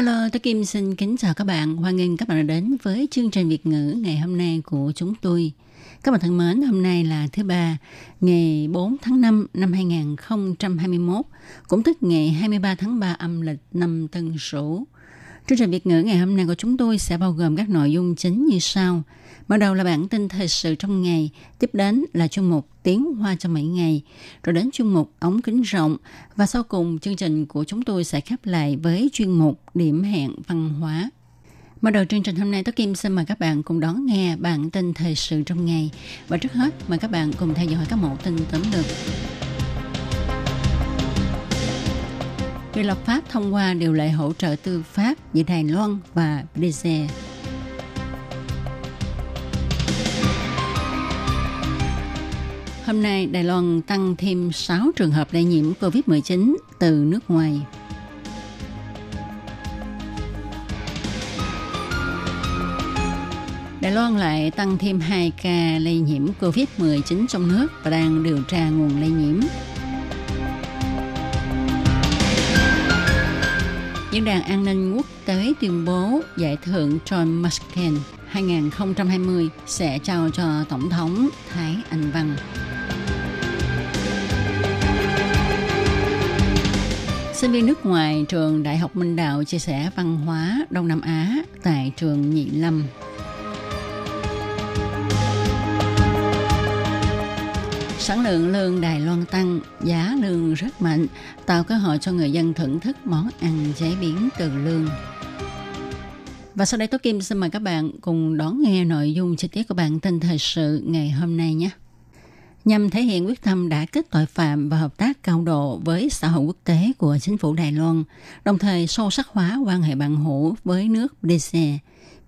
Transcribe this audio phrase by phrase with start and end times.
[0.00, 1.76] Hello, tôi Kim xin kính chào các bạn.
[1.76, 4.92] Hoan nghênh các bạn đã đến với chương trình Việt ngữ ngày hôm nay của
[4.94, 5.52] chúng tôi.
[6.02, 7.78] Các bạn thân mến, hôm nay là thứ ba,
[8.20, 11.26] ngày 4 tháng 5 năm 2021,
[11.68, 14.86] cũng tức ngày 23 tháng 3 âm lịch năm Tân Sửu.
[15.48, 17.92] Chương trình Việt ngữ ngày hôm nay của chúng tôi sẽ bao gồm các nội
[17.92, 19.02] dung chính như sau.
[19.48, 23.14] Mở đầu là bản tin thời sự trong ngày, tiếp đến là chuyên mục tiếng
[23.14, 24.02] hoa trong mấy ngày,
[24.42, 25.96] rồi đến chuyên mục ống kính rộng
[26.36, 30.02] và sau cùng chương trình của chúng tôi sẽ khép lại với chuyên mục điểm
[30.02, 31.10] hẹn văn hóa.
[31.80, 34.36] Mở đầu chương trình hôm nay, Tố Kim xin mời các bạn cùng đón nghe
[34.36, 35.90] bản tin thời sự trong ngày.
[36.28, 38.84] Và trước hết, mời các bạn cùng theo dõi các mẫu tin tóm lược.
[42.74, 46.44] Việc lập pháp thông qua điều lệ hỗ trợ tư pháp giữa Đài Loan và
[46.56, 47.06] Belize.
[52.86, 57.60] Hôm nay, Đài Loan tăng thêm 6 trường hợp lây nhiễm COVID-19 từ nước ngoài.
[63.80, 68.42] Đài Loan lại tăng thêm 2 ca lây nhiễm COVID-19 trong nước và đang điều
[68.42, 69.40] tra nguồn lây nhiễm.
[74.10, 80.30] Diễn đàn an ninh quốc tế tuyên bố giải thưởng John McCain 2020 sẽ trao
[80.30, 82.36] cho Tổng thống Thái Anh Văn.
[87.32, 91.00] Sinh viên nước ngoài trường Đại học Minh Đạo chia sẻ văn hóa Đông Nam
[91.00, 92.84] Á tại trường Nhị Lâm.
[98.10, 101.06] Sản lượng lương Đài Loan tăng, giá lương rất mạnh,
[101.46, 104.88] tạo cơ hội cho người dân thưởng thức món ăn chế biến từ lương.
[106.54, 109.48] Và sau đây Tố Kim xin mời các bạn cùng đón nghe nội dung chi
[109.48, 111.70] tiết của bản tin thời sự ngày hôm nay nhé.
[112.64, 116.10] Nhằm thể hiện quyết tâm đã kết tội phạm và hợp tác cao độ với
[116.10, 118.04] xã hội quốc tế của chính phủ Đài Loan,
[118.44, 121.58] đồng thời sâu sắc hóa quan hệ bạn hữu với nước DC,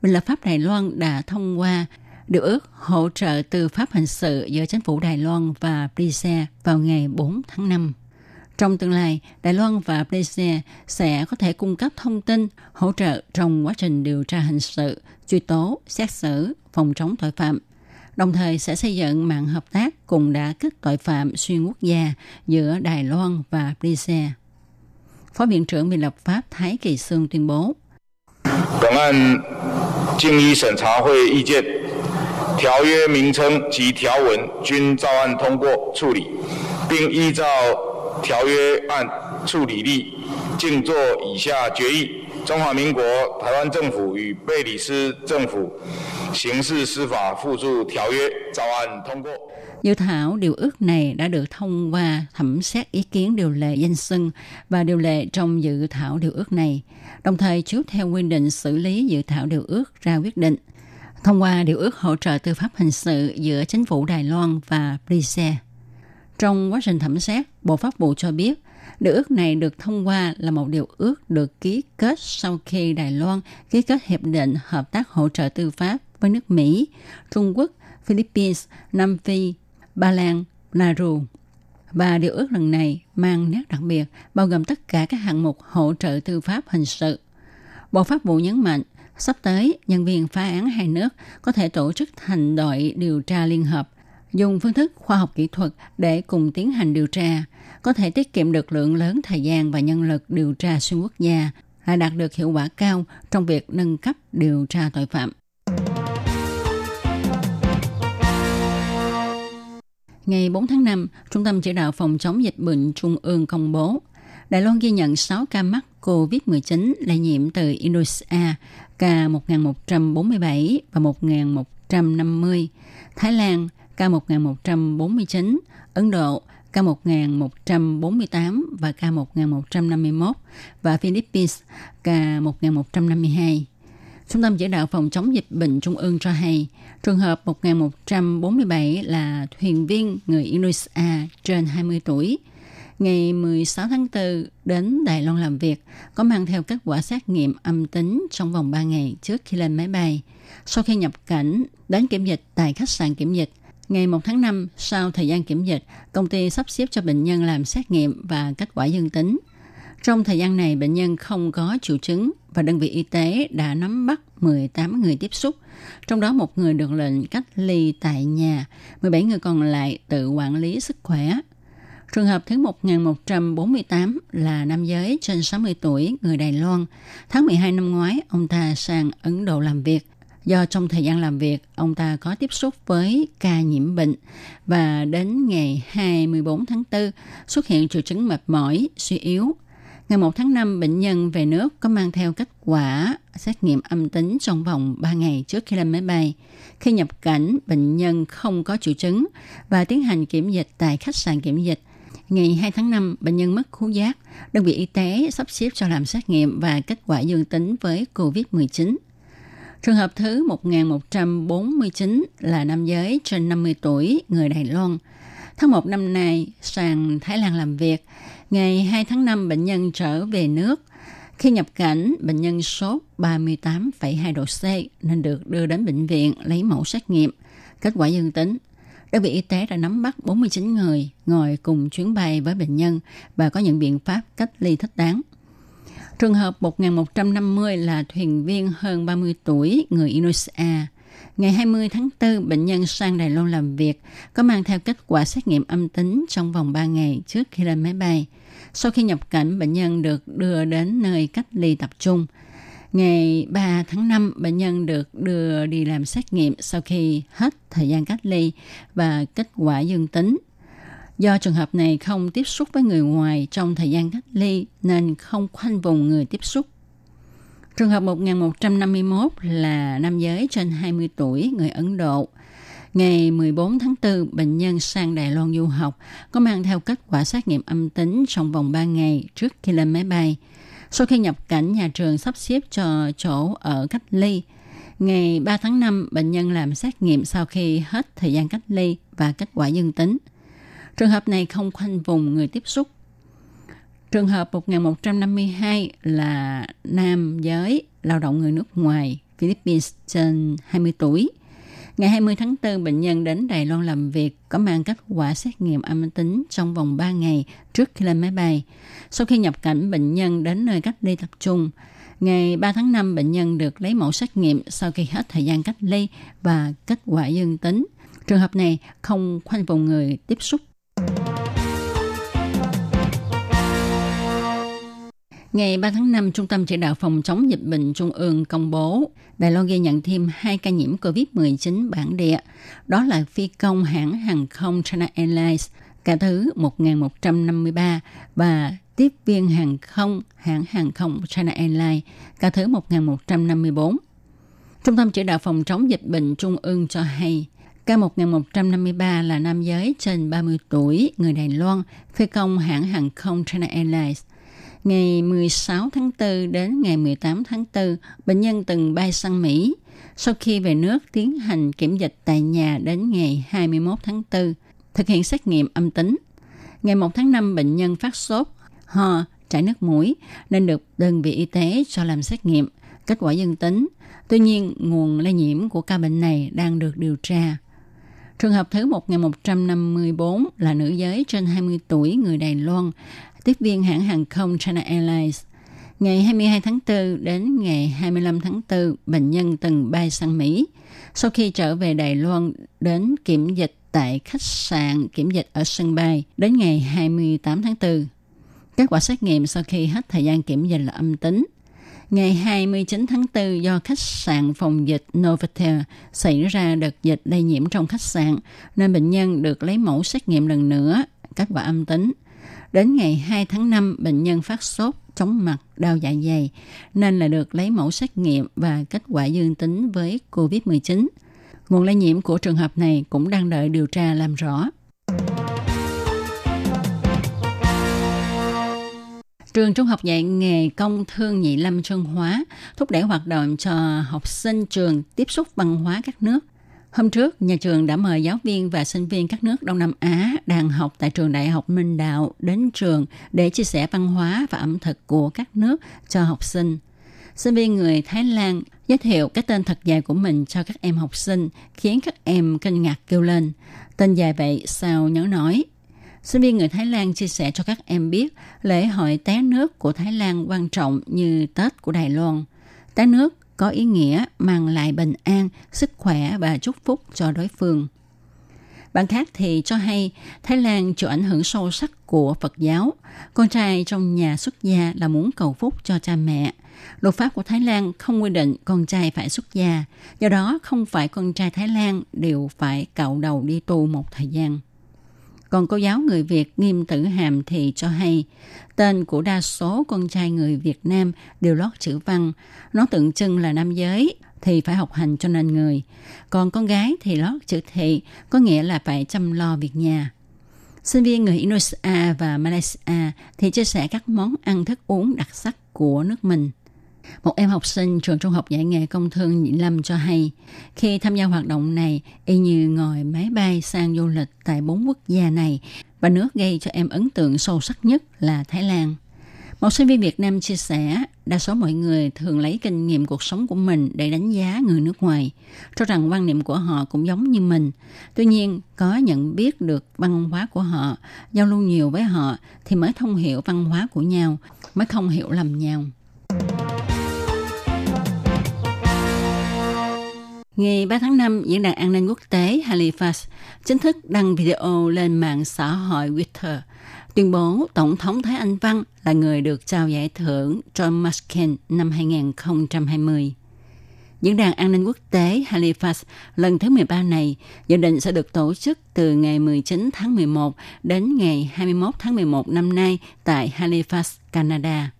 [0.02, 1.86] Bình lập pháp Đài Loan đã thông qua
[2.31, 6.45] điều ước hỗ trợ tư pháp hình sự giữa chính phủ Đài Loan và Malaysia
[6.63, 7.93] vào ngày 4 tháng 5.
[8.57, 12.91] Trong tương lai, Đài Loan và Malaysia sẽ có thể cung cấp thông tin, hỗ
[12.97, 17.31] trợ trong quá trình điều tra hình sự, truy tố, xét xử, phòng chống tội
[17.35, 17.59] phạm.
[18.15, 21.81] Đồng thời sẽ xây dựng mạng hợp tác cùng đã kích tội phạm xuyên quốc
[21.81, 22.13] gia
[22.47, 24.23] giữa Đài Loan và Malaysia.
[25.33, 27.73] Phó Viện trưởng Biên lập pháp Thái Kỳ Sương tuyên bố.
[28.81, 29.43] 本案
[30.17, 31.63] 经依审查会意见，
[32.61, 36.27] 条约名称及条文均照案通过处理，
[36.89, 37.43] 并依照
[38.23, 39.07] 条约案
[39.45, 40.13] 处理例，
[40.57, 40.95] 竟作
[41.25, 42.09] 以下决议：
[42.45, 43.03] 中华民国
[43.41, 45.71] 台湾政府与贝里斯政府
[46.33, 49.31] 刑事司法附属条约照案通过。
[49.83, 53.75] Dự thảo điều ước này đã được thông qua thẩm xét ý kiến điều lệ
[53.75, 54.31] danh xưng
[54.69, 56.81] và điều lệ trong dự thảo điều ước này,
[57.23, 60.55] đồng thời chiếu theo quy định xử lý dự thảo điều ước ra quyết định.
[61.24, 64.60] Thông qua điều ước hỗ trợ tư pháp hình sự giữa chính phủ Đài Loan
[64.68, 65.56] và Brise,
[66.38, 68.62] Trong quá trình thẩm xét, Bộ Pháp vụ cho biết
[69.00, 72.92] điều ước này được thông qua là một điều ước được ký kết sau khi
[72.92, 73.40] Đài Loan
[73.70, 76.88] ký kết hiệp định hợp tác hỗ trợ tư pháp với nước Mỹ,
[77.30, 77.70] Trung Quốc,
[78.04, 79.54] Philippines, Nam Phi,
[79.94, 81.20] Ba Lan, Nauru.
[81.92, 84.04] Và điều ước lần này mang nét đặc biệt,
[84.34, 87.18] bao gồm tất cả các hạng mục hỗ trợ tư pháp hình sự.
[87.92, 88.82] Bộ Pháp vụ nhấn mạnh,
[89.18, 91.08] sắp tới, nhân viên phá án hai nước
[91.42, 93.90] có thể tổ chức thành đội điều tra liên hợp,
[94.32, 97.44] dùng phương thức khoa học kỹ thuật để cùng tiến hành điều tra,
[97.82, 101.00] có thể tiết kiệm được lượng lớn thời gian và nhân lực điều tra xuyên
[101.00, 101.50] quốc gia,
[101.86, 105.32] lại đạt được hiệu quả cao trong việc nâng cấp điều tra tội phạm.
[110.26, 113.72] Ngày 4 tháng 5, Trung tâm Chỉ đạo Phòng chống dịch bệnh Trung ương công
[113.72, 114.02] bố
[114.52, 118.54] Đài Loan ghi nhận 6 ca mắc COVID-19 lây nhiễm từ Indonesia,
[118.98, 122.66] ca 1.147 và 1.150,
[123.16, 125.58] Thái Lan, ca 1.149,
[125.94, 130.32] Ấn Độ, ca 1.148 và ca 1.151
[130.82, 131.60] và Philippines,
[132.02, 133.62] ca 1.152.
[134.28, 136.66] Trung tâm chỉ đạo phòng chống dịch bệnh Trung ương cho hay,
[137.02, 142.38] trường hợp 1147 là thuyền viên người Indonesia trên 20 tuổi
[143.02, 145.84] ngày 16 tháng 4 đến Đài Loan làm việc,
[146.14, 149.56] có mang theo kết quả xét nghiệm âm tính trong vòng 3 ngày trước khi
[149.56, 150.22] lên máy bay.
[150.66, 153.50] Sau khi nhập cảnh, đến kiểm dịch tại khách sạn kiểm dịch,
[153.88, 157.24] ngày 1 tháng 5, sau thời gian kiểm dịch, công ty sắp xếp cho bệnh
[157.24, 159.38] nhân làm xét nghiệm và kết quả dương tính.
[160.02, 163.48] Trong thời gian này, bệnh nhân không có triệu chứng và đơn vị y tế
[163.50, 165.56] đã nắm bắt 18 người tiếp xúc,
[166.06, 168.66] trong đó một người được lệnh cách ly tại nhà,
[169.02, 171.32] 17 người còn lại tự quản lý sức khỏe.
[172.12, 176.86] Trường hợp thứ 1148 là nam giới trên 60 tuổi, người Đài Loan.
[177.28, 180.06] Tháng 12 năm ngoái, ông ta sang Ấn Độ làm việc.
[180.44, 184.14] Do trong thời gian làm việc, ông ta có tiếp xúc với ca nhiễm bệnh
[184.66, 187.10] và đến ngày 24 tháng 4
[187.46, 189.56] xuất hiện triệu chứng mệt mỏi, suy yếu.
[190.08, 193.80] Ngày 1 tháng 5, bệnh nhân về nước có mang theo kết quả xét nghiệm
[193.88, 196.34] âm tính trong vòng 3 ngày trước khi lên máy bay.
[196.80, 199.26] Khi nhập cảnh, bệnh nhân không có triệu chứng
[199.68, 201.80] và tiến hành kiểm dịch tại khách sạn kiểm dịch.
[202.32, 204.18] Ngày 2 tháng 5, bệnh nhân mất khứu giác.
[204.52, 207.76] Đơn vị y tế sắp xếp cho làm xét nghiệm và kết quả dương tính
[207.80, 208.96] với COVID-19.
[209.82, 214.98] Trường hợp thứ 1149 là nam giới trên 50 tuổi, người Đài Loan.
[215.56, 218.04] Tháng 1 năm nay, sang Thái Lan làm việc.
[218.50, 220.80] Ngày 2 tháng 5, bệnh nhân trở về nước.
[221.38, 224.64] Khi nhập cảnh, bệnh nhân sốt 38,2 độ C
[225.04, 227.30] nên được đưa đến bệnh viện lấy mẫu xét nghiệm.
[227.80, 228.56] Kết quả dương tính.
[229.12, 232.76] Đơn vị y tế đã nắm bắt 49 người ngồi cùng chuyến bay với bệnh
[232.76, 233.00] nhân
[233.36, 235.20] và có những biện pháp cách ly thích đáng.
[236.18, 240.86] Trường hợp 1150 là thuyền viên hơn 30 tuổi, người Indonesia.
[241.36, 244.02] Ngày 20 tháng 4, bệnh nhân sang Đài Loan làm việc,
[244.34, 247.64] có mang theo kết quả xét nghiệm âm tính trong vòng 3 ngày trước khi
[247.64, 248.26] lên máy bay.
[248.74, 252.26] Sau khi nhập cảnh, bệnh nhân được đưa đến nơi cách ly tập trung.
[252.92, 257.54] Ngày 3 tháng 5, bệnh nhân được đưa đi làm xét nghiệm sau khi hết
[257.70, 258.52] thời gian cách ly
[258.94, 260.38] và kết quả dương tính.
[261.18, 264.66] Do trường hợp này không tiếp xúc với người ngoài trong thời gian cách ly
[264.82, 266.66] nên không khoanh vùng người tiếp xúc.
[267.76, 272.28] Trường hợp 1151 là nam giới trên 20 tuổi, người Ấn Độ.
[272.94, 275.98] Ngày 14 tháng 4, bệnh nhân sang Đài Loan du học
[276.30, 279.72] có mang theo kết quả xét nghiệm âm tính trong vòng 3 ngày trước khi
[279.72, 280.36] lên máy bay.
[280.94, 284.42] Sau khi nhập cảnh, nhà trường sắp xếp cho chỗ ở cách ly.
[284.98, 288.60] Ngày 3 tháng 5, bệnh nhân làm xét nghiệm sau khi hết thời gian cách
[288.68, 290.18] ly và kết quả dương tính.
[290.96, 292.88] Trường hợp này không khoanh vùng người tiếp xúc.
[294.10, 301.30] Trường hợp 1152 là nam giới lao động người nước ngoài Philippines trên 20 tuổi.
[301.96, 305.34] Ngày 20 tháng 4, bệnh nhân đến Đài Loan làm việc có mang kết quả
[305.34, 308.64] xét nghiệm âm tính trong vòng 3 ngày trước khi lên máy bay.
[309.10, 311.70] Sau khi nhập cảnh, bệnh nhân đến nơi cách ly tập trung.
[312.20, 315.44] Ngày 3 tháng 5, bệnh nhân được lấy mẫu xét nghiệm sau khi hết thời
[315.44, 316.08] gian cách ly
[316.42, 317.86] và kết quả dương tính.
[318.26, 320.60] Trường hợp này không khoanh vùng người tiếp xúc
[325.52, 328.70] Ngày 3 tháng 5, Trung tâm Chỉ đạo Phòng chống dịch bệnh Trung ương công
[328.70, 332.38] bố Đài Loan ghi nhận thêm hai ca nhiễm COVID-19 bản địa.
[332.86, 335.68] Đó là phi công hãng hàng không China Airlines,
[336.04, 338.00] cả thứ 1153
[338.36, 342.02] và tiếp viên hàng không hãng hàng không China Airlines,
[342.40, 343.96] cả thứ 1154.
[344.84, 347.46] Trung tâm Chỉ đạo Phòng chống dịch bệnh Trung ương cho hay,
[347.86, 351.82] Ca 1153 là nam giới trên 30 tuổi, người Đài Loan,
[352.14, 354.22] phi công hãng hàng không China Airlines.
[354.84, 359.74] Ngày 16 tháng 4 đến ngày 18 tháng 4, bệnh nhân từng bay sang Mỹ.
[360.16, 364.54] Sau khi về nước tiến hành kiểm dịch tại nhà đến ngày 21 tháng 4,
[364.94, 366.16] thực hiện xét nghiệm âm tính.
[366.82, 368.48] Ngày 1 tháng 5, bệnh nhân phát sốt,
[368.86, 370.16] ho, chảy nước mũi
[370.50, 372.68] nên được đơn vị y tế cho làm xét nghiệm.
[373.06, 373.88] Kết quả dương tính.
[374.28, 377.56] Tuy nhiên, nguồn lây nhiễm của ca bệnh này đang được điều tra.
[378.38, 382.90] Trường hợp thứ 1154 là nữ giới trên 20 tuổi người Đài Loan,
[383.44, 385.42] tiếp viên hãng hàng không China Airlines.
[386.00, 390.66] Ngày 22 tháng 4 đến ngày 25 tháng 4, bệnh nhân từng bay sang Mỹ.
[391.14, 395.64] Sau khi trở về Đài Loan đến kiểm dịch tại khách sạn kiểm dịch ở
[395.64, 398.06] sân bay đến ngày 28 tháng 4.
[398.76, 401.46] Kết quả xét nghiệm sau khi hết thời gian kiểm dịch là âm tính.
[402.10, 405.80] Ngày 29 tháng 4 do khách sạn phòng dịch Novotel
[406.12, 408.36] xảy ra đợt dịch lây nhiễm trong khách sạn
[408.76, 411.04] nên bệnh nhân được lấy mẫu xét nghiệm lần nữa,
[411.36, 412.12] kết quả âm tính.
[412.72, 416.50] Đến ngày 2 tháng 5, bệnh nhân phát sốt, chóng mặt, đau dạ dày,
[416.94, 421.06] nên là được lấy mẫu xét nghiệm và kết quả dương tính với COVID-19.
[421.68, 424.68] Nguồn lây nhiễm của trường hợp này cũng đang đợi điều tra làm rõ.
[429.54, 432.44] Trường Trung học dạy nghề công thương Nhị Lâm Trân Hóa
[432.76, 436.38] thúc đẩy hoạt động cho học sinh trường tiếp xúc văn hóa các nước.
[436.92, 439.92] Hôm trước, nhà trường đã mời giáo viên và sinh viên các nước Đông Nam
[440.00, 444.06] Á đang học tại trường Đại học Minh Đạo đến trường để chia sẻ văn
[444.06, 446.78] hóa và ẩm thực của các nước cho học sinh.
[447.36, 450.76] Sinh viên người Thái Lan giới thiệu cái tên thật dài của mình cho các
[450.80, 453.52] em học sinh, khiến các em kinh ngạc kêu lên.
[453.96, 455.64] Tên dài vậy sao nhớ nói.
[456.22, 459.78] Sinh viên người Thái Lan chia sẻ cho các em biết lễ hội té nước
[459.78, 462.44] của Thái Lan quan trọng như Tết của Đài Loan.
[462.94, 467.32] Té nước có ý nghĩa mang lại bình an, sức khỏe và chúc phúc cho
[467.32, 467.88] đối phương.
[468.92, 470.10] Bạn khác thì cho hay
[470.42, 472.92] Thái Lan chịu ảnh hưởng sâu sắc của Phật giáo.
[473.34, 476.52] Con trai trong nhà xuất gia là muốn cầu phúc cho cha mẹ.
[477.00, 479.84] Luật pháp của Thái Lan không quy định con trai phải xuất gia,
[480.20, 484.12] do đó không phải con trai Thái Lan đều phải cạo đầu đi tu một
[484.12, 484.58] thời gian.
[485.52, 488.24] Còn cô giáo người Việt Nghiêm Tử Hàm thì cho hay,
[488.76, 492.32] tên của đa số con trai người Việt Nam đều lót chữ văn.
[492.72, 495.82] Nó tượng trưng là nam giới thì phải học hành cho nên người.
[496.30, 500.10] Còn con gái thì lót chữ thị, có nghĩa là phải chăm lo việc nhà.
[500.84, 505.28] Sinh viên người Indonesia và Malaysia thì chia sẻ các món ăn thức uống đặc
[505.32, 506.50] sắc của nước mình.
[507.24, 510.30] Một em học sinh trường trung học dạy nghề công thương Nhị Lâm cho hay,
[510.76, 514.60] khi tham gia hoạt động này, y như ngồi máy bay sang du lịch tại
[514.60, 515.60] bốn quốc gia này
[516.00, 518.94] và nước gây cho em ấn tượng sâu sắc nhất là Thái Lan.
[519.60, 523.06] Một sinh viên Việt Nam chia sẻ, đa số mọi người thường lấy kinh nghiệm
[523.06, 525.30] cuộc sống của mình để đánh giá người nước ngoài,
[525.76, 527.70] cho rằng quan niệm của họ cũng giống như mình.
[528.14, 530.96] Tuy nhiên, có nhận biết được văn hóa của họ,
[531.32, 534.38] giao lưu nhiều với họ thì mới thông hiểu văn hóa của nhau,
[534.74, 535.84] mới không hiểu lầm nhau.
[540.56, 543.26] Ngày 3 tháng 5, Diễn đàn An ninh Quốc tế Halifax
[543.64, 546.58] chính thức đăng video lên mạng xã hội Twitter
[547.14, 551.56] tuyên bố Tổng thống Thái Anh Văn là người được trao giải thưởng John Muskin
[551.68, 553.34] năm 2020.
[554.22, 556.02] Diễn đàn An ninh Quốc tế Halifax
[556.36, 557.36] lần thứ 13 này
[557.68, 562.14] dự định sẽ được tổ chức từ ngày 19 tháng 11 đến ngày 21 tháng
[562.14, 564.90] 11 năm nay tại Halifax, Canada.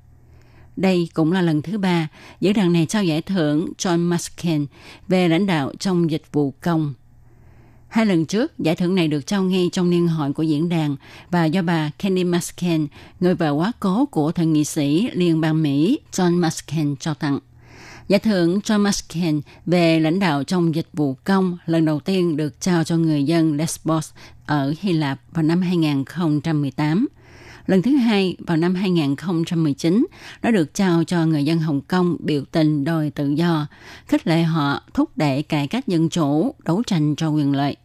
[0.82, 2.08] Đây cũng là lần thứ ba
[2.40, 4.66] diễn đàn này trao giải thưởng John Muskin
[5.08, 6.94] về lãnh đạo trong dịch vụ công.
[7.88, 10.96] Hai lần trước, giải thưởng này được trao ngay trong niên hội của diễn đàn
[11.30, 12.86] và do bà Candy Muskin,
[13.20, 17.38] người vợ quá cố của thượng nghị sĩ Liên bang Mỹ John Muskin trao tặng.
[18.08, 22.60] Giải thưởng John Muskin về lãnh đạo trong dịch vụ công lần đầu tiên được
[22.60, 24.10] trao cho người dân Lesbos
[24.46, 27.06] ở Hy Lạp vào năm 2018
[27.66, 30.06] Lần thứ hai vào năm 2019,
[30.42, 33.66] nó được trao cho người dân Hồng Kông biểu tình đòi tự do,
[34.06, 37.76] khích lệ họ thúc đẩy cải cách dân chủ, đấu tranh cho quyền lợi.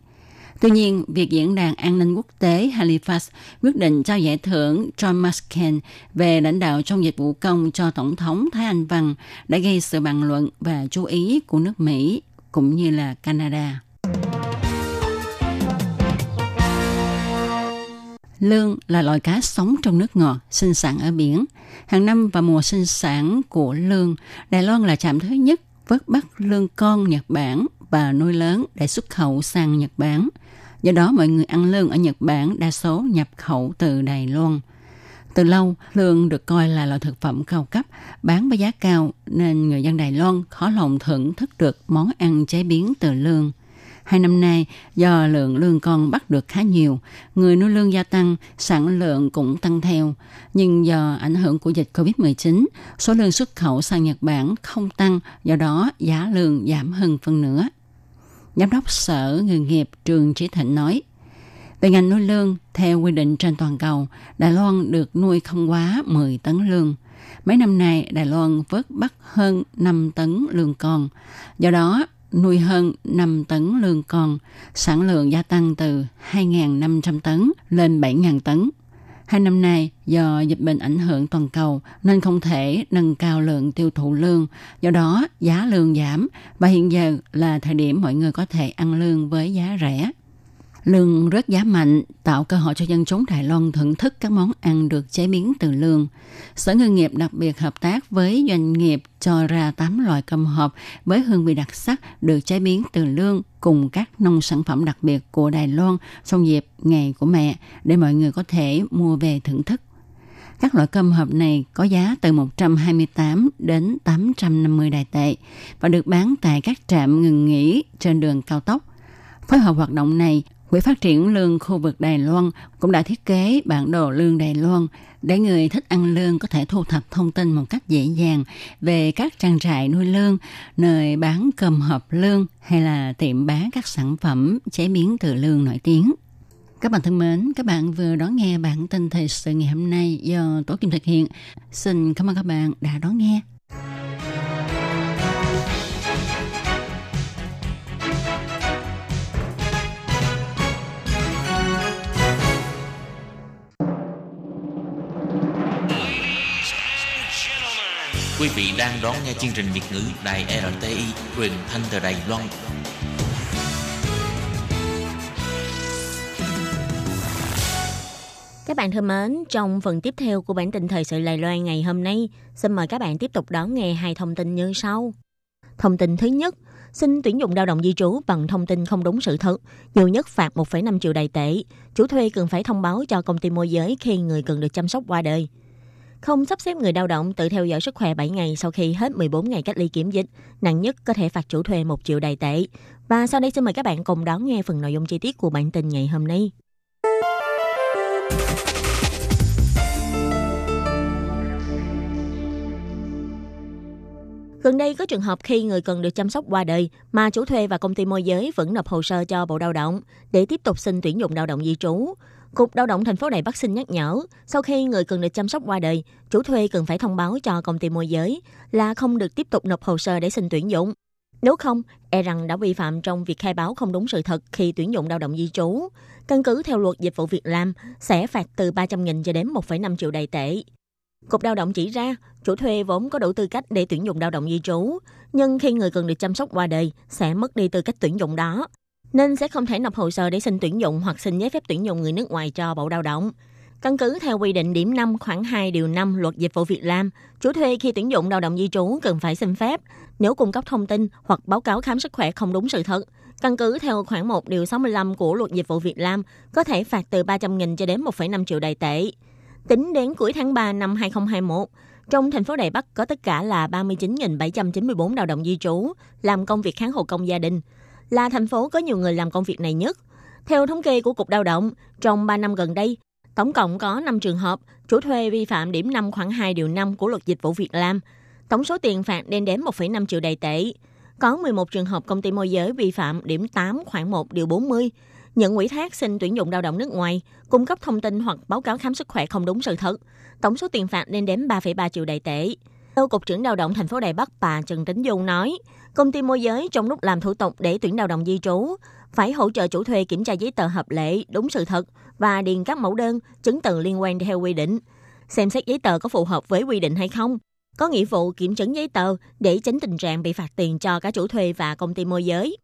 [0.61, 3.29] Tuy nhiên, việc diễn đàn an ninh quốc tế Halifax
[3.61, 5.79] quyết định trao giải thưởng John Muskin
[6.13, 9.15] về lãnh đạo trong dịch vụ công cho Tổng thống Thái Anh Văn
[9.47, 13.81] đã gây sự bàn luận và chú ý của nước Mỹ cũng như là Canada.
[18.39, 21.45] Lương là loài cá sống trong nước ngọt, sinh sản ở biển.
[21.87, 24.15] Hàng năm vào mùa sinh sản của lương,
[24.49, 28.65] Đài Loan là trạm thứ nhất vớt bắt lương con Nhật Bản và nuôi lớn
[28.75, 30.29] để xuất khẩu sang Nhật Bản.
[30.83, 34.27] Do đó mọi người ăn lương ở Nhật Bản đa số nhập khẩu từ Đài
[34.27, 34.59] Loan.
[35.33, 37.85] Từ lâu, lương được coi là loại thực phẩm cao cấp,
[38.23, 42.09] bán với giá cao nên người dân Đài Loan khó lòng thưởng thức được món
[42.17, 43.51] ăn chế biến từ lương.
[44.07, 46.99] Hai năm nay, do lượng lương con bắt được khá nhiều,
[47.35, 50.13] người nuôi lương gia tăng, sản lượng cũng tăng theo.
[50.53, 52.65] Nhưng do ảnh hưởng của dịch COVID-19,
[52.97, 57.17] số lương xuất khẩu sang Nhật Bản không tăng, do đó giá lương giảm hơn
[57.17, 57.63] phân nửa.
[58.55, 61.01] Giám đốc Sở Nghề nghiệp Trường Trí Thịnh nói,
[61.81, 65.69] về ngành nuôi lương, theo quy định trên toàn cầu, Đài Loan được nuôi không
[65.69, 66.95] quá 10 tấn lương.
[67.45, 71.09] Mấy năm nay, Đài Loan vớt bắt hơn 5 tấn lương con.
[71.59, 72.05] Do đó,
[72.37, 74.37] nuôi hơn 5 tấn lương con,
[74.75, 78.69] sản lượng gia tăng từ 2.500 tấn lên 7.000 tấn.
[79.25, 83.41] Hai năm nay, do dịch bệnh ảnh hưởng toàn cầu nên không thể nâng cao
[83.41, 84.47] lượng tiêu thụ lương,
[84.81, 86.27] do đó giá lương giảm
[86.59, 90.11] và hiện giờ là thời điểm mọi người có thể ăn lương với giá rẻ.
[90.87, 94.31] Lương rớt giá mạnh, tạo cơ hội cho dân chúng Đài Loan thưởng thức các
[94.31, 96.07] món ăn được chế biến từ lương.
[96.55, 100.45] Sở Ngư nghiệp đặc biệt hợp tác với doanh nghiệp cho ra 8 loại cơm
[100.45, 100.73] hộp
[101.05, 104.85] với hương vị đặc sắc được chế biến từ lương cùng các nông sản phẩm
[104.85, 108.81] đặc biệt của Đài Loan trong dịp Ngày của Mẹ để mọi người có thể
[108.91, 109.81] mua về thưởng thức.
[110.59, 115.35] Các loại cơm hộp này có giá từ 128 đến 850 đài tệ
[115.79, 118.83] và được bán tại các trạm ngừng nghỉ trên đường cao tốc.
[119.47, 123.01] Phối hợp hoạt động này, Quỹ phát triển lương khu vực Đài Loan cũng đã
[123.01, 124.87] thiết kế bản đồ lương Đài Loan
[125.21, 128.43] để người thích ăn lương có thể thu thập thông tin một cách dễ dàng
[128.81, 130.37] về các trang trại nuôi lương,
[130.77, 135.33] nơi bán cơm hộp lương hay là tiệm bán các sản phẩm chế biến từ
[135.33, 136.13] lương nổi tiếng.
[136.81, 139.89] Các bạn thân mến, các bạn vừa đón nghe bản tin thời sự ngày hôm
[139.89, 141.27] nay do Tổ Kim thực hiện.
[141.71, 143.41] Xin cảm ơn các bạn đã đón nghe.
[158.47, 161.03] Quý vị đang đón nghe chương trình Việt ngữ Đài RTI
[161.37, 162.43] truyền thanh từ Đài Loan.
[168.65, 171.63] Các bạn thân mến, trong phần tiếp theo của bản tin thời sự Đài Loan
[171.63, 174.71] ngày hôm nay, xin mời các bạn tiếp tục đón nghe hai thông tin như
[174.75, 175.13] sau.
[175.77, 176.55] Thông tin thứ nhất,
[176.91, 179.61] xin tuyển dụng lao động di trú bằng thông tin không đúng sự thật,
[179.95, 181.53] nhiều nhất phạt 1,5 triệu đài tệ.
[181.95, 184.73] Chủ thuê cần phải thông báo cho công ty môi giới khi người cần được
[184.73, 185.47] chăm sóc qua đời
[186.21, 188.93] không sắp xếp người lao động tự theo dõi sức khỏe 7 ngày sau khi
[188.93, 190.25] hết 14 ngày cách ly kiểm dịch,
[190.61, 192.63] nặng nhất có thể phạt chủ thuê 1 triệu đài tệ.
[193.07, 195.37] Và sau đây xin mời các bạn cùng đón nghe phần nội dung chi tiết
[195.37, 196.51] của bản tin ngày hôm nay.
[204.67, 207.45] Gần đây có trường hợp khi người cần được chăm sóc qua đời mà chủ
[207.45, 210.45] thuê và công ty môi giới vẫn nộp hồ sơ cho Bộ Lao động để
[210.45, 212.13] tiếp tục xin tuyển dụng lao động di trú.
[212.57, 215.33] Cục Lao động thành phố Đài Bắc xin nhắc nhở, sau khi người cần được
[215.33, 218.41] chăm sóc qua đời, chủ thuê cần phải thông báo cho công ty môi giới
[218.71, 220.93] là không được tiếp tục nộp hồ sơ để xin tuyển dụng.
[221.41, 224.43] Nếu không, e rằng đã vi phạm trong việc khai báo không đúng sự thật
[224.51, 225.87] khi tuyển dụng lao động di trú.
[226.27, 229.95] Căn cứ theo luật dịch vụ việc làm, sẽ phạt từ 300.000 cho đến 1,5
[229.95, 230.55] triệu đầy tệ.
[231.29, 234.19] Cục lao động chỉ ra, chủ thuê vốn có đủ tư cách để tuyển dụng
[234.19, 234.97] lao động di trú,
[235.33, 238.19] nhưng khi người cần được chăm sóc qua đời, sẽ mất đi tư cách tuyển
[238.19, 238.67] dụng đó
[239.13, 241.63] nên sẽ không thể nộp hồ sơ để xin tuyển dụng hoặc xin giấy phép
[241.67, 243.31] tuyển dụng người nước ngoài cho Bộ Lao động.
[243.81, 246.83] Căn cứ theo quy định điểm 5 khoảng 2 điều 5 luật dịch vụ Việt
[246.83, 247.09] Nam,
[247.39, 249.81] chủ thuê khi tuyển dụng lao động di trú cần phải xin phép
[250.19, 253.03] nếu cung cấp thông tin hoặc báo cáo khám sức khỏe không đúng sự thật.
[253.41, 256.23] Căn cứ theo khoảng 1 điều 65 của luật dịch vụ Việt Nam
[256.53, 259.03] có thể phạt từ 300.000 cho đến 1,5 triệu đài tệ.
[259.67, 261.67] Tính đến cuối tháng 3 năm 2021,
[262.09, 266.45] trong thành phố Đài Bắc có tất cả là 39.794 lao động di trú làm
[266.45, 267.61] công việc kháng hộ công gia đình–
[268.09, 269.97] là thành phố có nhiều người làm công việc này nhất.
[270.45, 272.97] Theo thống kê của Cục Lao động, trong 3 năm gần đây,
[273.35, 276.67] tổng cộng có 5 trường hợp chủ thuê vi phạm điểm 5 khoảng 2 điều
[276.67, 277.99] 5 của luật dịch vụ việc làm,
[278.49, 280.63] Tổng số tiền phạt lên đến 1,5 triệu đầy tệ.
[281.19, 284.45] Có 11 trường hợp công ty môi giới vi phạm điểm 8 khoảng 1 điều
[284.45, 284.89] 40,
[285.35, 288.37] nhận ủy thác xin tuyển dụng lao động nước ngoài, cung cấp thông tin hoặc
[288.47, 290.01] báo cáo khám sức khỏe không đúng sự thật.
[290.41, 292.49] Tổng số tiền phạt lên đến 3,3 triệu đầy tệ.
[292.95, 295.57] Theo Cục trưởng Lao động thành phố Đài Bắc bà Trần Tính Dung nói,
[295.97, 298.75] công ty môi giới trong lúc làm thủ tục để tuyển lao động di trú
[299.13, 302.41] phải hỗ trợ chủ thuê kiểm tra giấy tờ hợp lệ, đúng sự thật và
[302.41, 304.79] điền các mẫu đơn, chứng từ liên quan theo quy định.
[305.29, 307.37] Xem xét giấy tờ có phù hợp với quy định hay không.
[307.77, 310.99] Có nghĩa vụ kiểm chứng giấy tờ để tránh tình trạng bị phạt tiền cho
[310.99, 312.57] cả chủ thuê và công ty môi giới.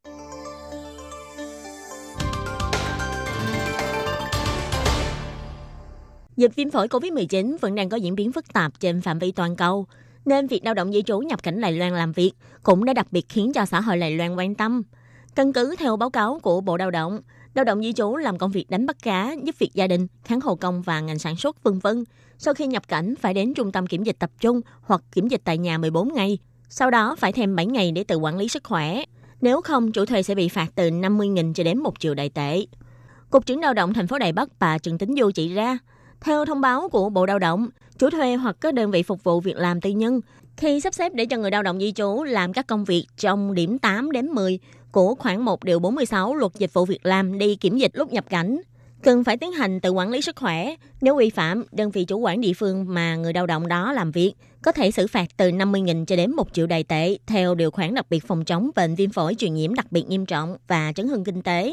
[6.38, 9.56] Dịch viêm phổi COVID-19 vẫn đang có diễn biến phức tạp trên phạm vi toàn
[9.56, 9.88] cầu
[10.26, 12.32] nên việc lao động di trú nhập cảnh Đài Loan làm việc
[12.64, 14.82] cũng đã đặc biệt khiến cho xã hội Đài Loan quan tâm.
[15.36, 17.22] Căn cứ theo báo cáo của Bộ Lao động,
[17.54, 20.42] lao động di trú làm công việc đánh bắt cá, giúp việc gia đình, kháng
[20.42, 22.04] hộ công và ngành sản xuất vân vân.
[22.38, 25.42] Sau khi nhập cảnh phải đến trung tâm kiểm dịch tập trung hoặc kiểm dịch
[25.44, 26.38] tại nhà 14 ngày,
[26.70, 29.04] sau đó phải thêm 7 ngày để tự quản lý sức khỏe.
[29.42, 32.66] Nếu không, chủ thuê sẽ bị phạt từ 50.000 cho đến 1 triệu đại tệ.
[33.30, 35.78] Cục trưởng lao động thành phố Đài Bắc bà Trần Tính Du chỉ ra,
[36.22, 37.68] theo thông báo của Bộ Lao động,
[38.04, 40.22] chủ thuê hoặc các đơn vị phục vụ việc làm tư nhân
[40.58, 43.54] khi sắp xếp để cho người lao động di trú làm các công việc trong
[43.54, 44.60] điểm 8 đến 10
[44.92, 48.26] của khoảng 1 điều 46 luật dịch vụ việc làm đi kiểm dịch lúc nhập
[48.30, 48.62] cảnh
[49.04, 50.76] cần phải tiến hành tự quản lý sức khỏe.
[51.02, 54.12] Nếu vi phạm, đơn vị chủ quản địa phương mà người lao động đó làm
[54.12, 57.72] việc có thể xử phạt từ 50.000 cho đến 1 triệu đài tệ theo điều
[57.72, 60.94] khoản đặc biệt phòng chống bệnh viêm phổi truyền nhiễm đặc biệt nghiêm trọng và
[60.96, 61.72] chấn hưng kinh tế.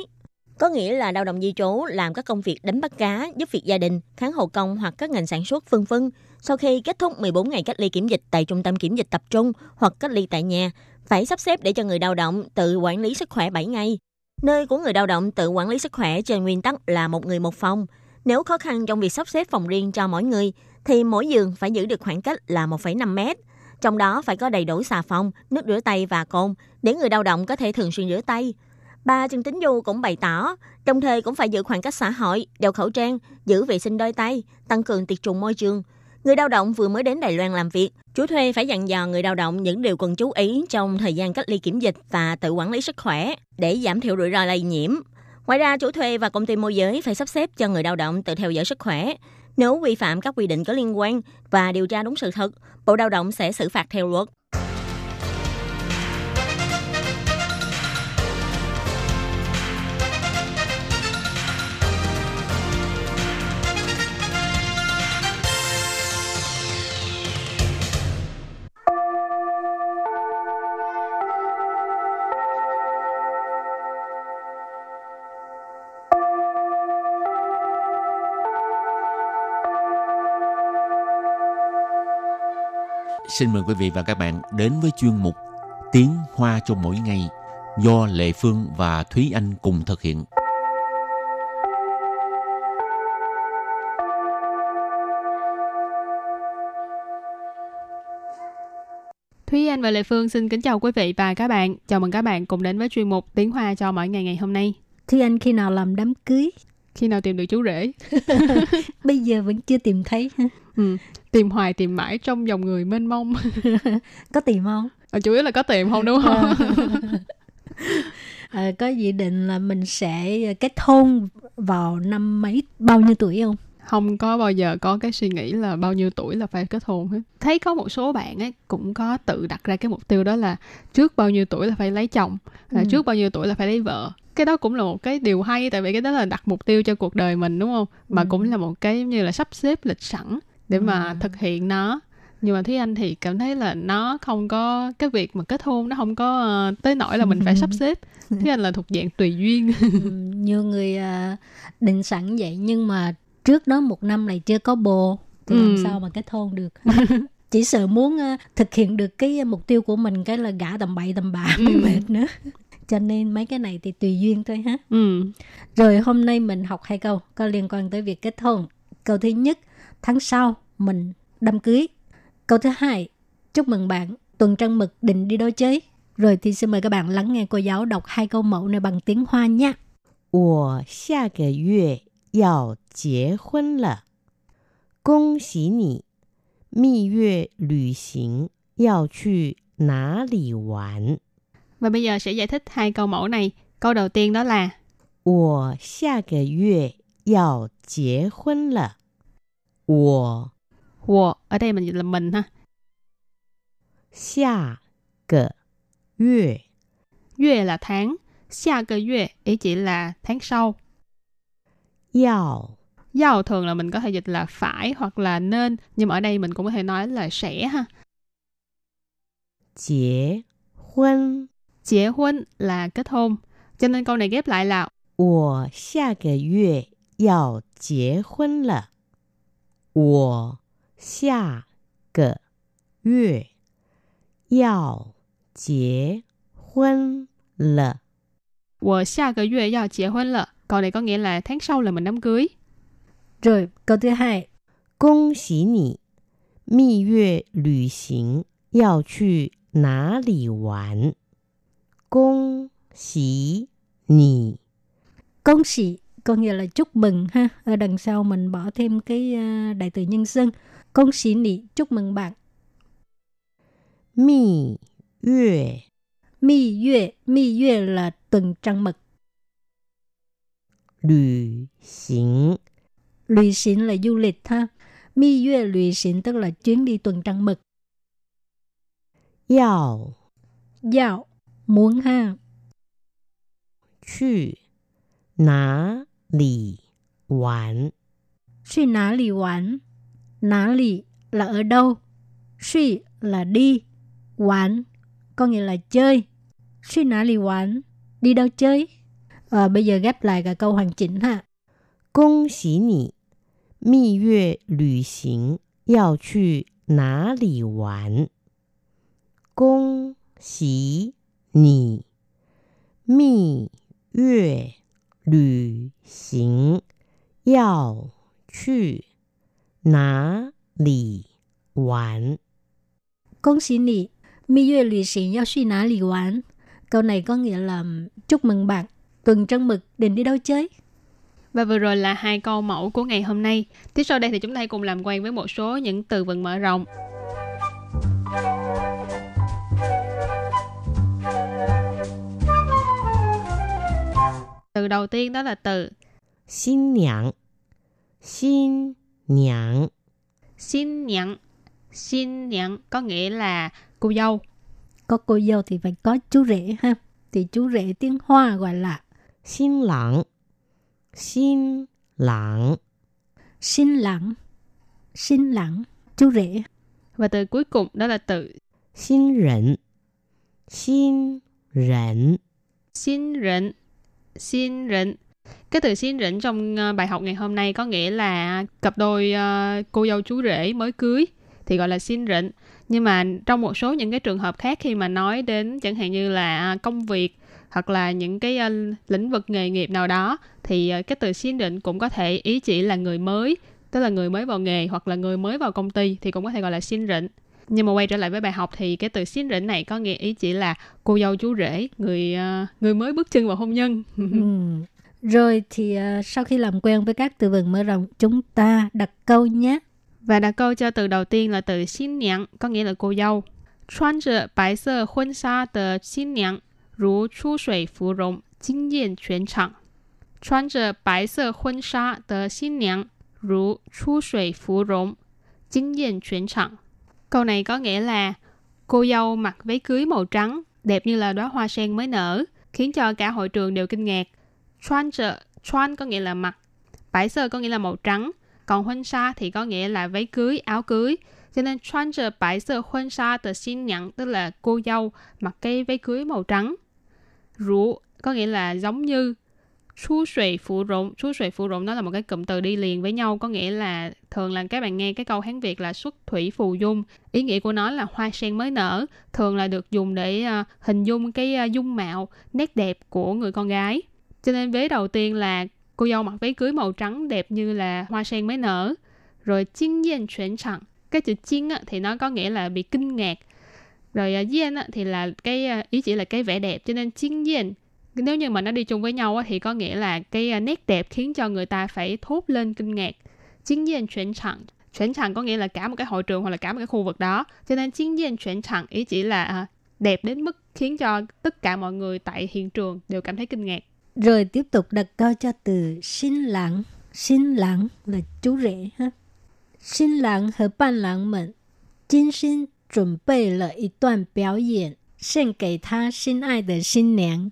[0.60, 3.50] Có nghĩa là lao động di trú làm các công việc đánh bắt cá, giúp
[3.52, 6.10] việc gia đình, kháng hộ công hoặc các ngành sản xuất vân vân.
[6.40, 9.06] Sau khi kết thúc 14 ngày cách ly kiểm dịch tại trung tâm kiểm dịch
[9.10, 10.70] tập trung hoặc cách ly tại nhà,
[11.06, 13.98] phải sắp xếp để cho người lao động tự quản lý sức khỏe 7 ngày.
[14.42, 17.26] Nơi của người lao động tự quản lý sức khỏe trên nguyên tắc là một
[17.26, 17.86] người một phòng.
[18.24, 20.52] Nếu khó khăn trong việc sắp xếp phòng riêng cho mỗi người,
[20.84, 23.36] thì mỗi giường phải giữ được khoảng cách là 1,5 mét.
[23.80, 27.10] Trong đó phải có đầy đủ xà phòng, nước rửa tay và cồn để người
[27.10, 28.54] lao động có thể thường xuyên rửa tay.
[29.04, 32.10] Bà Trần Tính Du cũng bày tỏ, đồng thời cũng phải giữ khoảng cách xã
[32.10, 35.82] hội, đeo khẩu trang, giữ vệ sinh đôi tay, tăng cường tiệt trùng môi trường.
[36.24, 39.06] Người lao động vừa mới đến Đài Loan làm việc, chủ thuê phải dặn dò
[39.06, 41.94] người lao động những điều cần chú ý trong thời gian cách ly kiểm dịch
[42.10, 44.90] và tự quản lý sức khỏe để giảm thiểu rủi ro lây nhiễm.
[45.46, 47.96] Ngoài ra, chủ thuê và công ty môi giới phải sắp xếp cho người lao
[47.96, 49.14] động tự theo dõi sức khỏe.
[49.56, 52.52] Nếu vi phạm các quy định có liên quan và điều tra đúng sự thật,
[52.86, 54.28] Bộ Lao động sẽ xử phạt theo luật.
[83.30, 85.34] Xin mời quý vị và các bạn đến với chuyên mục
[85.92, 87.28] Tiếng Hoa cho mỗi ngày
[87.78, 90.24] do Lệ Phương và Thúy Anh cùng thực hiện.
[99.46, 101.76] Thúy Anh và Lệ Phương xin kính chào quý vị và các bạn.
[101.88, 104.36] Chào mừng các bạn cùng đến với chuyên mục Tiếng Hoa cho mỗi ngày ngày
[104.36, 104.74] hôm nay.
[105.08, 106.50] Thúy Anh khi nào làm đám cưới?
[106.94, 107.92] Khi nào tìm được chú rể?
[109.04, 110.30] Bây giờ vẫn chưa tìm thấy.
[110.80, 110.96] Ừ.
[111.30, 113.34] Tìm hoài tìm mãi trong dòng người mênh mông.
[114.34, 114.88] Có tìm không?
[115.10, 116.54] À, chủ yếu là có tìm không đúng không?
[118.50, 123.42] À, có dự định là mình sẽ kết hôn vào năm mấy bao nhiêu tuổi
[123.42, 123.56] không?
[123.84, 126.84] Không có bao giờ có cái suy nghĩ là bao nhiêu tuổi là phải kết
[126.84, 127.20] hôn hết.
[127.40, 130.36] Thấy có một số bạn ấy cũng có tự đặt ra cái mục tiêu đó
[130.36, 130.56] là
[130.92, 132.38] trước bao nhiêu tuổi là phải lấy chồng
[132.70, 132.86] là ừ.
[132.90, 134.12] trước bao nhiêu tuổi là phải lấy vợ.
[134.34, 136.64] Cái đó cũng là một cái điều hay tại vì cái đó là đặt mục
[136.64, 137.86] tiêu cho cuộc đời mình đúng không?
[138.08, 138.26] Mà ừ.
[138.30, 140.38] cũng là một cái như là sắp xếp lịch sẵn
[140.70, 141.14] để mà ừ.
[141.20, 142.00] thực hiện nó
[142.42, 145.62] nhưng mà thúy anh thì cảm thấy là nó không có cái việc mà kết
[145.62, 148.72] hôn nó không có uh, tới nỗi là mình phải sắp xếp thúy anh là
[148.72, 151.38] thuộc dạng tùy duyên ừ, nhiều người uh,
[151.80, 155.68] định sẵn vậy nhưng mà trước đó một năm này chưa có bồ thì ừ.
[155.68, 156.72] làm sao mà kết hôn được
[157.50, 160.76] chỉ sợ muốn uh, thực hiện được cái mục tiêu của mình cái là gả
[160.78, 161.80] tầm bậy tầm bạ mới ừ.
[161.84, 162.26] mệt nữa
[162.88, 165.24] cho nên mấy cái này thì tùy duyên thôi ha ừ.
[165.76, 168.66] rồi hôm nay mình học hai câu có liên quan tới việc kết hôn
[169.04, 169.58] câu thứ nhất
[170.01, 171.87] tháng sau mình đám cưới.
[172.47, 173.07] Câu thứ hai,
[173.53, 175.81] chúc mừng bạn, tuần trăng mực định đi đâu chơi?
[176.17, 178.79] Rồi thì xin mời các bạn lắng nghe cô giáo đọc hai câu mẫu này
[178.79, 179.73] bằng tiếng Hoa nha.
[180.31, 184.03] 我下个月要结婚了，
[185.01, 186.03] 恭喜你！
[186.69, 191.17] 蜜月旅行要去哪里玩？
[191.79, 193.51] Và bây giờ sẽ giải thích hai câu mẫu này.
[193.79, 194.71] Câu đầu tiên đó là
[195.23, 198.97] 我下个月要结婚了。
[199.89, 200.51] 我
[201.05, 202.43] 我 ở đây mình là mình ha.
[204.11, 204.81] 下
[205.27, 205.55] 个
[206.17, 206.61] 月
[207.37, 208.17] Yue là tháng,
[208.49, 210.75] 下个月 ý chỉ là tháng sau.
[212.13, 212.77] 要
[213.13, 216.19] Yao thường là mình có thể dịch là phải hoặc là nên, nhưng mà ở
[216.19, 217.85] đây mình cũng có thể nói là sẽ ha.
[219.75, 220.43] 结
[220.75, 221.49] 婚
[221.83, 223.35] 结婚là kết hôn.
[223.77, 228.88] Cho nên câu này ghép lại là 我下个月要结婚了。
[229.93, 230.59] 我
[230.97, 231.67] 下
[232.11, 232.41] 个
[233.01, 233.47] 月
[234.49, 235.13] 要
[235.53, 237.27] 结婚
[237.57, 238.01] 了。
[238.79, 240.49] 我下个月要结婚了。
[240.67, 242.47] Câu này có nghĩa là tháng sau là mình đám cưới.
[243.41, 244.47] Rồi, câu thứ hai.
[244.97, 245.99] 恭喜你，
[246.65, 251.13] 蜜月旅行要去哪里玩？
[252.09, 253.67] 恭喜
[254.07, 254.57] 你，
[255.43, 257.48] 恭喜 có nghĩa là chúc mừng ha.
[257.64, 260.50] Ở đằng sau mình bỏ thêm cái uh, đại từ nhân xưng.
[260.92, 262.32] Công sĩ nị, chúc mừng bạn.
[264.16, 264.76] Mi
[265.22, 265.80] yue
[266.40, 268.96] Mi yue, mi yue là tuần trăng mật.
[271.02, 271.48] Lữ
[271.82, 272.56] xính
[273.28, 274.66] Lữ xính là du lịch ha.
[275.14, 277.60] Mi yue lữ xính tức là chuyến đi tuần trăng mật.
[279.48, 280.14] Yào
[280.82, 281.26] Yào,
[281.66, 282.36] muốn ha.
[284.06, 284.50] Chư,
[285.36, 286.79] ná 里
[287.27, 287.91] 玩
[288.63, 289.79] 去哪里玩
[290.39, 291.97] 哪里 là ở đâu
[292.59, 293.81] suy là đi
[294.37, 294.83] quán
[295.35, 296.23] có nghĩa là chơi
[296.83, 297.81] suy nã li quán
[298.21, 298.87] đi đâu chơi
[299.49, 301.43] à, bây giờ ghép lại cả câu hoàn chỉnh ha
[302.11, 303.13] 恭喜你
[303.79, 308.29] 蜜月旅行要去哪里玩
[309.53, 311.13] 恭喜
[311.51, 312.05] 你
[313.03, 313.69] 蜜
[314.13, 314.75] 月
[315.23, 316.81] 旅行
[317.43, 318.09] 要
[318.47, 319.05] 去
[319.83, 321.25] 哪里
[321.73, 322.37] 玩
[323.41, 324.11] 恭喜你
[324.47, 326.43] 蜜月旅行要去哪里玩
[326.89, 327.83] Câu này có nghĩa là
[328.27, 328.85] chúc mừng bạn,
[329.23, 330.69] tuần trăng mực định đi đâu chơi.
[331.53, 333.65] Và vừa rồi là hai câu mẫu của ngày hôm nay.
[333.93, 336.23] Tiếp sau đây thì chúng ta hãy cùng làm quen với một số những từ
[336.23, 336.85] vựng mở rộng.
[344.80, 345.90] từ đầu tiên đó là từ.
[346.46, 347.30] Xin nhãng
[348.20, 348.92] Xin
[349.28, 349.88] nhãng
[350.58, 351.36] Xin nhãng
[351.92, 354.40] Xin nhãng có nghĩa là cô dâu.
[355.06, 356.94] Có cô dâu thì phải có chú rể ha.
[357.32, 359.02] Thì chú rể tiếng Hoa gọi là
[359.44, 360.22] Xin lãng
[361.14, 361.84] Xin
[362.16, 362.76] lãng
[363.60, 364.32] Xin lãng
[365.14, 365.82] Xin lãng
[366.16, 366.62] Chú rể.
[367.16, 368.52] Và từ cuối cùng đó là từ
[368.94, 369.76] Xin rỉnh
[370.68, 371.38] Xin
[371.74, 372.36] rỉnh
[372.94, 373.72] Xin rỉnh
[374.36, 375.14] Xin rịnh.
[375.70, 378.98] Cái từ xin rịnh trong ờ, bài học ngày hôm nay có nghĩa là cặp
[378.98, 381.26] đôi ờ, cô dâu chú rể mới cưới
[381.66, 382.50] thì gọi là xin rịnh.
[382.88, 385.94] Nhưng mà trong một số những cái trường hợp khác khi mà nói đến chẳng
[385.94, 387.36] hạn như là à, công việc
[387.70, 388.70] hoặc là những cái ờ,
[389.08, 392.60] lĩnh vực nghề nghiệp nào đó thì cái từ xin rịnh cũng có thể ý
[392.60, 393.56] chỉ là người mới,
[393.90, 396.44] tức là người mới vào nghề hoặc là người mới vào công ty thì cũng
[396.44, 397.28] có thể gọi là xin rịnh
[397.69, 399.99] Nhưng mà quay trở lại với bài học thì cái từ xin rịnh này có
[399.99, 403.55] nghĩa ý chỉ là cô dâu chú rể, người ờ, người mới bước chân vào
[403.55, 404.03] hôn nhân.
[404.17, 404.83] Ừm.
[405.21, 408.89] Rồi thì ờ, sau khi làm quen với các từ vựng mở rộng, chúng ta
[408.93, 409.79] đặt câu nhé.
[410.21, 413.13] Và đặt câu cho từ đầu tiên là từ xin nhãn, có nghĩa là cô
[413.13, 413.43] dâu.
[413.87, 416.59] 穿着白色婚纱的新娘
[416.95, 419.73] 如出水芙蓉，惊艳全场。
[420.41, 423.07] 穿着白色婚纱的新娘
[423.39, 425.15] 如出水芙蓉，
[425.69, 426.79] 惊艳全场。
[427.30, 428.34] Câu này có nghĩa là
[428.86, 432.44] cô dâu mặc váy cưới màu trắng, đẹp như là đóa hoa sen mới nở,
[432.72, 434.26] khiến cho cả hội trường đều kinh ngạc.
[434.80, 436.56] Chuan trợ, chuan có nghĩa là mặc,
[437.12, 438.30] bãi sơ có nghĩa là màu trắng,
[438.66, 441.16] còn huân sa thì có nghĩa là váy cưới, áo cưới.
[441.54, 445.12] Cho nên chuan trợ bãi sơ huân sa tờ xin nhận tức là cô dâu
[445.40, 446.74] mặc cái váy cưới màu trắng.
[447.56, 449.34] Rủ có nghĩa là giống như
[450.06, 452.76] Chu suy phụ rụng, chu suy phụ rụng nó là một cái cụm từ đi
[452.76, 455.80] liền với nhau, có nghĩa là thường là các bạn nghe cái câu Hán Việt
[455.80, 457.02] là xuất thủy phù dung.
[457.32, 460.66] Ý nghĩa của nó là hoa sen mới nở, thường là được dùng để uh,
[460.80, 464.02] hình dung cái uh, dung mạo, nét đẹp của người con gái.
[464.42, 467.72] Cho nên vế đầu tiên là cô dâu mặc váy cưới màu trắng đẹp như
[467.72, 468.94] là hoa sen mới nở.
[469.44, 470.80] Rồi chinh yên chuyển trạng.
[471.10, 473.38] Cái chữ chinh thì nó có nghĩa là bị kinh ngạc.
[474.14, 476.82] Rồi ờ, uh, yên thì là cái uh, ý chỉ là cái vẻ đẹp.
[476.84, 477.72] Cho nên chinh yên
[478.19, 480.63] nếu như mà nó đi chung với nhau á, thì có nghĩa là cái uh,
[480.63, 483.15] nét đẹp khiến cho người ta phải thốt lên kinh ngạc.
[483.63, 484.59] Chinh yên chuyển trạng.
[484.97, 486.87] Chuyển trạng có nghĩa là cả một cái hội trường hoặc là cả một cái
[486.87, 487.45] khu vực đó.
[487.69, 491.21] Cho nên chinh yên chuyển trạng ý chỉ là uh, đẹp đến mức khiến cho
[491.41, 493.83] tất cả mọi người tại hiện trường đều cảm thấy kinh ngạc.
[494.15, 496.83] Rồi tiếp tục đặt câu cho từ xin lãng.
[497.13, 499.11] Xin lãng là chú rể ha.
[499.79, 501.53] Xin lãng和伴郎们
[502.07, 507.51] 精心准备了一段表演，献给他心爱的新娘。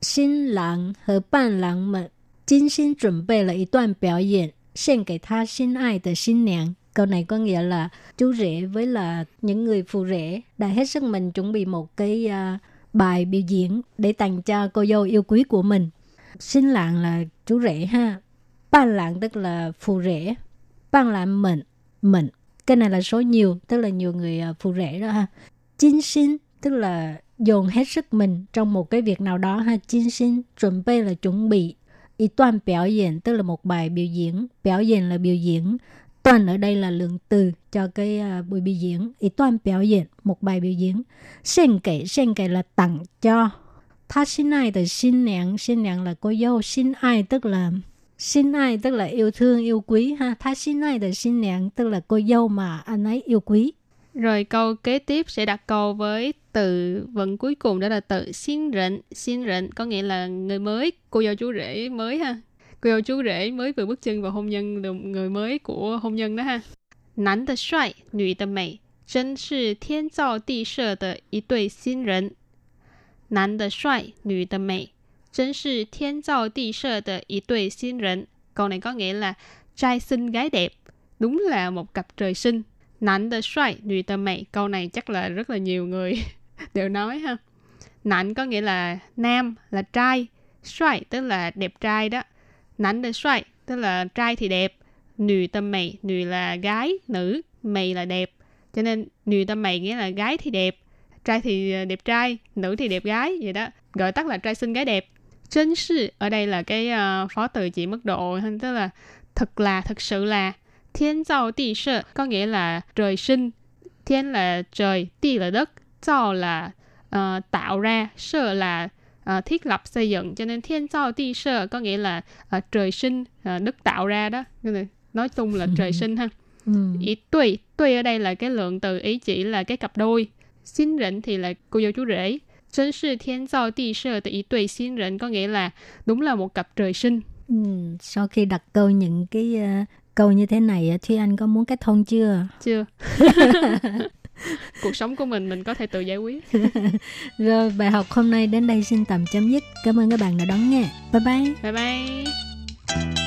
[0.00, 2.10] 新郎和伴郎们
[2.44, 6.74] 精心准备了一段表演，献给他心爱的新娘。
[6.94, 7.88] Câu này có nghĩa là
[8.18, 11.96] chú rể với là những người phụ rể đã hết sức mình chuẩn bị một
[11.96, 12.60] cái uh,
[12.92, 15.90] bài biểu diễn để tặng cho cô dâu yêu quý của mình.
[16.38, 18.20] 新郎 là chú rể ha.
[18.70, 20.34] Ban lạng tức là phụ rể.
[20.90, 21.62] Ban lạng mình,
[22.02, 22.28] mình.
[22.66, 25.26] Cái này là số nhiều, tức là nhiều người uh, phụ rể đó ha.
[25.78, 29.77] Chính xin tức là dồn hết sức mình trong một cái việc nào đó ha.
[29.87, 31.75] Chính xin chuẩn bị là chuẩn bị.
[32.17, 34.47] Ý toàn biểu diễn tức là một bài biểu diễn.
[34.63, 35.77] Biểu diễn là biểu diễn.
[36.23, 39.11] Toàn ở đây là lượng từ cho cái uh, buổi biểu diễn.
[39.19, 41.01] Ý toàn biểu diễn một bài biểu diễn.
[41.43, 43.49] Xin kể xin kể là tặng cho.
[44.13, 45.57] Ta xin ai từ xin nàng.
[45.57, 46.61] Xin nàng là cô dâu.
[46.61, 47.71] Xin ai tức là
[48.17, 50.35] xin ai tức là yêu thương yêu quý ha.
[50.39, 53.73] Ta xin ai từ xin nàng tức là cô dâu mà anh ấy yêu quý.
[54.13, 58.32] Rồi câu kế tiếp sẽ đặt câu với từ vựng cuối cùng đó là từ
[58.32, 59.00] xin rịnh.
[59.12, 62.40] Xin rịnh có nghĩa là người mới, cô dâu chú rể mới ha.
[62.80, 65.98] Cô dâu chú rể mới vừa bước chân vào hôn nhân, là người mới của
[66.02, 66.60] hôn nhân đó ha.
[67.14, 72.30] 男的帅，女的美，真是天造地设的一对新人。
[73.28, 74.88] 男的帅，女的美，
[75.30, 78.26] 真是天造地设的一对新人。
[78.54, 79.34] Câu này có nghĩa là
[79.76, 80.72] trai xinh gái đẹp,
[81.18, 82.62] đúng là một cặp trời sinh.
[83.00, 84.44] Nạnh de xoay, nữ de mày.
[84.52, 86.14] Câu này chắc là rất là nhiều người
[86.73, 87.37] đều nói ha.
[88.03, 90.27] Nạnh có nghĩa là nam, là trai.
[90.63, 92.23] Xoay tức là đẹp trai đó.
[92.77, 94.73] Nạnh là xoay tức là trai thì đẹp.
[95.17, 98.31] Nữ tâm mày, nữ là gái, nữ, mày là đẹp.
[98.73, 100.77] Cho nên nữ tâm mày nghĩa là gái thì đẹp,
[101.25, 103.67] trai thì ờ, đẹp trai, nữ thì đẹp gái vậy đó.
[103.93, 105.07] Gọi tắt là trai xinh gái đẹp.
[105.49, 108.89] Chân sư ở đây là cái uh, phó từ chỉ mức độ tức là
[109.35, 110.53] thật là thật sự là
[110.93, 113.49] thiên 造 địa sở có nghĩa là trời sinh
[114.05, 115.69] thiên là trời địa là đất
[116.06, 116.70] 造là
[117.16, 118.88] uh, tạo ra sở là
[119.30, 122.22] uh, thiết lập xây dựng cho nên thiên造địa sở có nghĩa là
[122.56, 124.44] uh, trời sinh uh, đất tạo ra đó
[125.12, 126.28] nói chung là trời sinh ha
[127.00, 130.26] ý tùy tùy ở đây là cái lượng từ ý chỉ là cái cặp đôi
[130.64, 132.38] xin rịnh thì là cô dâu chú rể
[132.72, 135.70] 真是天造地设的一对新人có nghĩa là
[136.06, 137.20] đúng là một cặp trời sinh.
[137.48, 137.54] Ừ,
[138.00, 141.64] sau khi đặt câu những cái uh, câu như thế này Thúy Anh có muốn
[141.64, 142.46] kết hôn chưa?
[142.64, 142.84] Chưa.
[144.83, 146.43] Cuộc sống của mình mình có thể tự giải quyết.
[147.37, 149.63] Rồi bài học hôm nay đến đây xin tạm chấm dứt.
[149.83, 150.89] Cảm ơn các bạn đã đón nghe.
[151.13, 151.53] Bye bye.
[151.63, 153.26] Bye bye.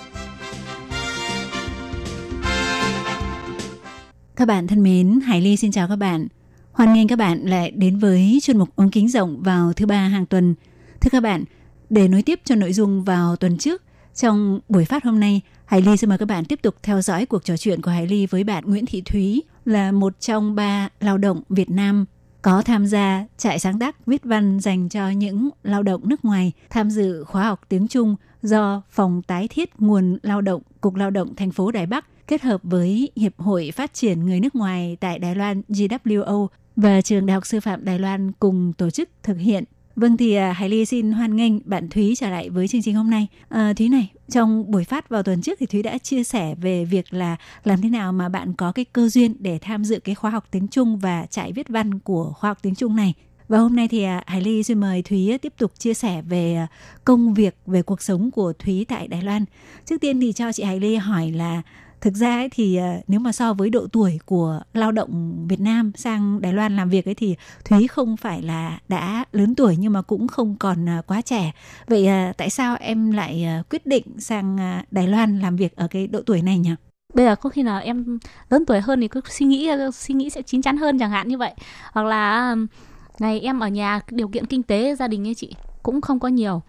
[4.41, 6.27] Các bạn thân mến, Hải Ly xin chào các bạn.
[6.71, 10.07] Hoan nghênh các bạn lại đến với chuyên mục ống kính rộng vào thứ ba
[10.07, 10.55] hàng tuần.
[11.01, 11.43] Thưa các bạn,
[11.89, 13.83] để nối tiếp cho nội dung vào tuần trước,
[14.15, 17.25] trong buổi phát hôm nay, Hải Ly xin mời các bạn tiếp tục theo dõi
[17.25, 20.89] cuộc trò chuyện của Hải Ly với bạn Nguyễn Thị Thúy là một trong ba
[20.99, 22.05] lao động Việt Nam
[22.41, 26.51] có tham gia trại sáng tác viết văn dành cho những lao động nước ngoài
[26.69, 31.09] tham dự khóa học tiếng Trung do Phòng Tái thiết Nguồn Lao động Cục Lao
[31.09, 34.97] động thành phố Đài Bắc kết hợp với Hiệp hội Phát triển Người nước ngoài
[34.99, 39.09] tại Đài Loan GWO và Trường Đại học Sư phạm Đài Loan cùng tổ chức
[39.23, 39.63] thực hiện.
[39.95, 42.95] Vâng thì à, Hải Ly xin hoan nghênh bạn Thúy trở lại với chương trình
[42.95, 43.27] hôm nay.
[43.49, 46.85] À, Thúy này, trong buổi phát vào tuần trước thì Thúy đã chia sẻ về
[46.85, 50.15] việc là làm thế nào mà bạn có cái cơ duyên để tham dự cái
[50.15, 53.13] khóa học tiếng Trung và trại viết văn của khóa học tiếng Trung này.
[53.47, 56.21] Và hôm nay thì à, Hải Ly xin mời Thúy à, tiếp tục chia sẻ
[56.21, 56.67] về
[57.05, 59.45] công việc, về cuộc sống của Thúy tại Đài Loan.
[59.85, 61.61] Trước tiên thì cho chị Hải Ly hỏi là
[62.01, 65.59] thực ra ấy thì ờ, nếu mà so với độ tuổi của lao động Việt
[65.59, 67.35] Nam sang Đài Loan làm việc ấy thì
[67.65, 71.51] Thúy không phải là đã lớn tuổi nhưng mà cũng không còn ờ, quá trẻ.
[71.87, 74.57] Vậy ờ, tại sao em lại quyết định sang
[74.91, 76.71] Đài Loan làm việc ở cái độ tuổi này nhỉ?
[77.13, 80.29] bây giờ có khi nào em lớn tuổi hơn thì cứ suy nghĩ suy nghĩ
[80.29, 81.53] sẽ chín chắn hơn chẳng hạn như vậy
[81.91, 82.55] hoặc là
[83.19, 86.27] ngày em ở nhà, điều kiện kinh tế, gia đình ấy chị, cũng không có
[86.27, 86.61] nhiều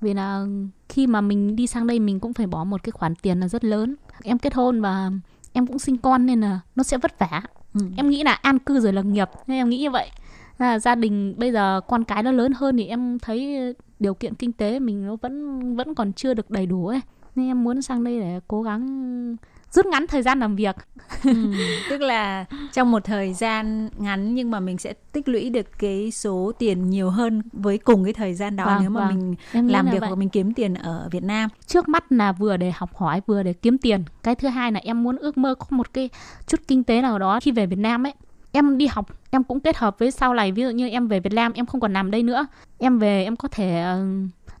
[0.00, 0.46] vì là
[0.88, 3.48] khi mà mình đi sang đây mình cũng phải bỏ một cái khoản tiền là
[3.48, 5.10] rất lớn em kết hôn và
[5.52, 7.42] em cũng sinh con nên là nó sẽ vất vả.
[7.74, 7.80] Ừ.
[7.96, 10.10] em nghĩ là an cư rồi là nghiệp nên em nghĩ như vậy.
[10.58, 13.58] Là gia đình bây giờ con cái nó lớn hơn thì em thấy
[13.98, 17.00] điều kiện kinh tế mình nó vẫn vẫn còn chưa được đầy đủ ấy.
[17.34, 19.36] Nên em muốn sang đây để cố gắng
[19.76, 20.76] rút ngắn thời gian làm việc.
[21.24, 21.32] Ừ,
[21.90, 26.10] tức là trong một thời gian ngắn nhưng mà mình sẽ tích lũy được cái
[26.10, 29.08] số tiền nhiều hơn với cùng cái thời gian đó Vâng, nếu mà vâng.
[29.18, 31.50] mình Em làm là việc hoặc mình kiếm tiền ở Việt Nam.
[31.66, 34.04] trước mắt là vừa để học hỏi vừa để kiếm tiền.
[34.22, 36.10] Cái thứ hai là em muốn ước mơ có một cái
[36.46, 38.12] chút kinh tế nào đó khi về Việt Nam ấy.
[38.52, 40.52] Em đi học em cũng kết hợp với sau này.
[40.52, 42.46] Ví dụ như em về Việt Nam em không còn làm đây nữa.
[42.78, 44.04] Em về em có thể ờ,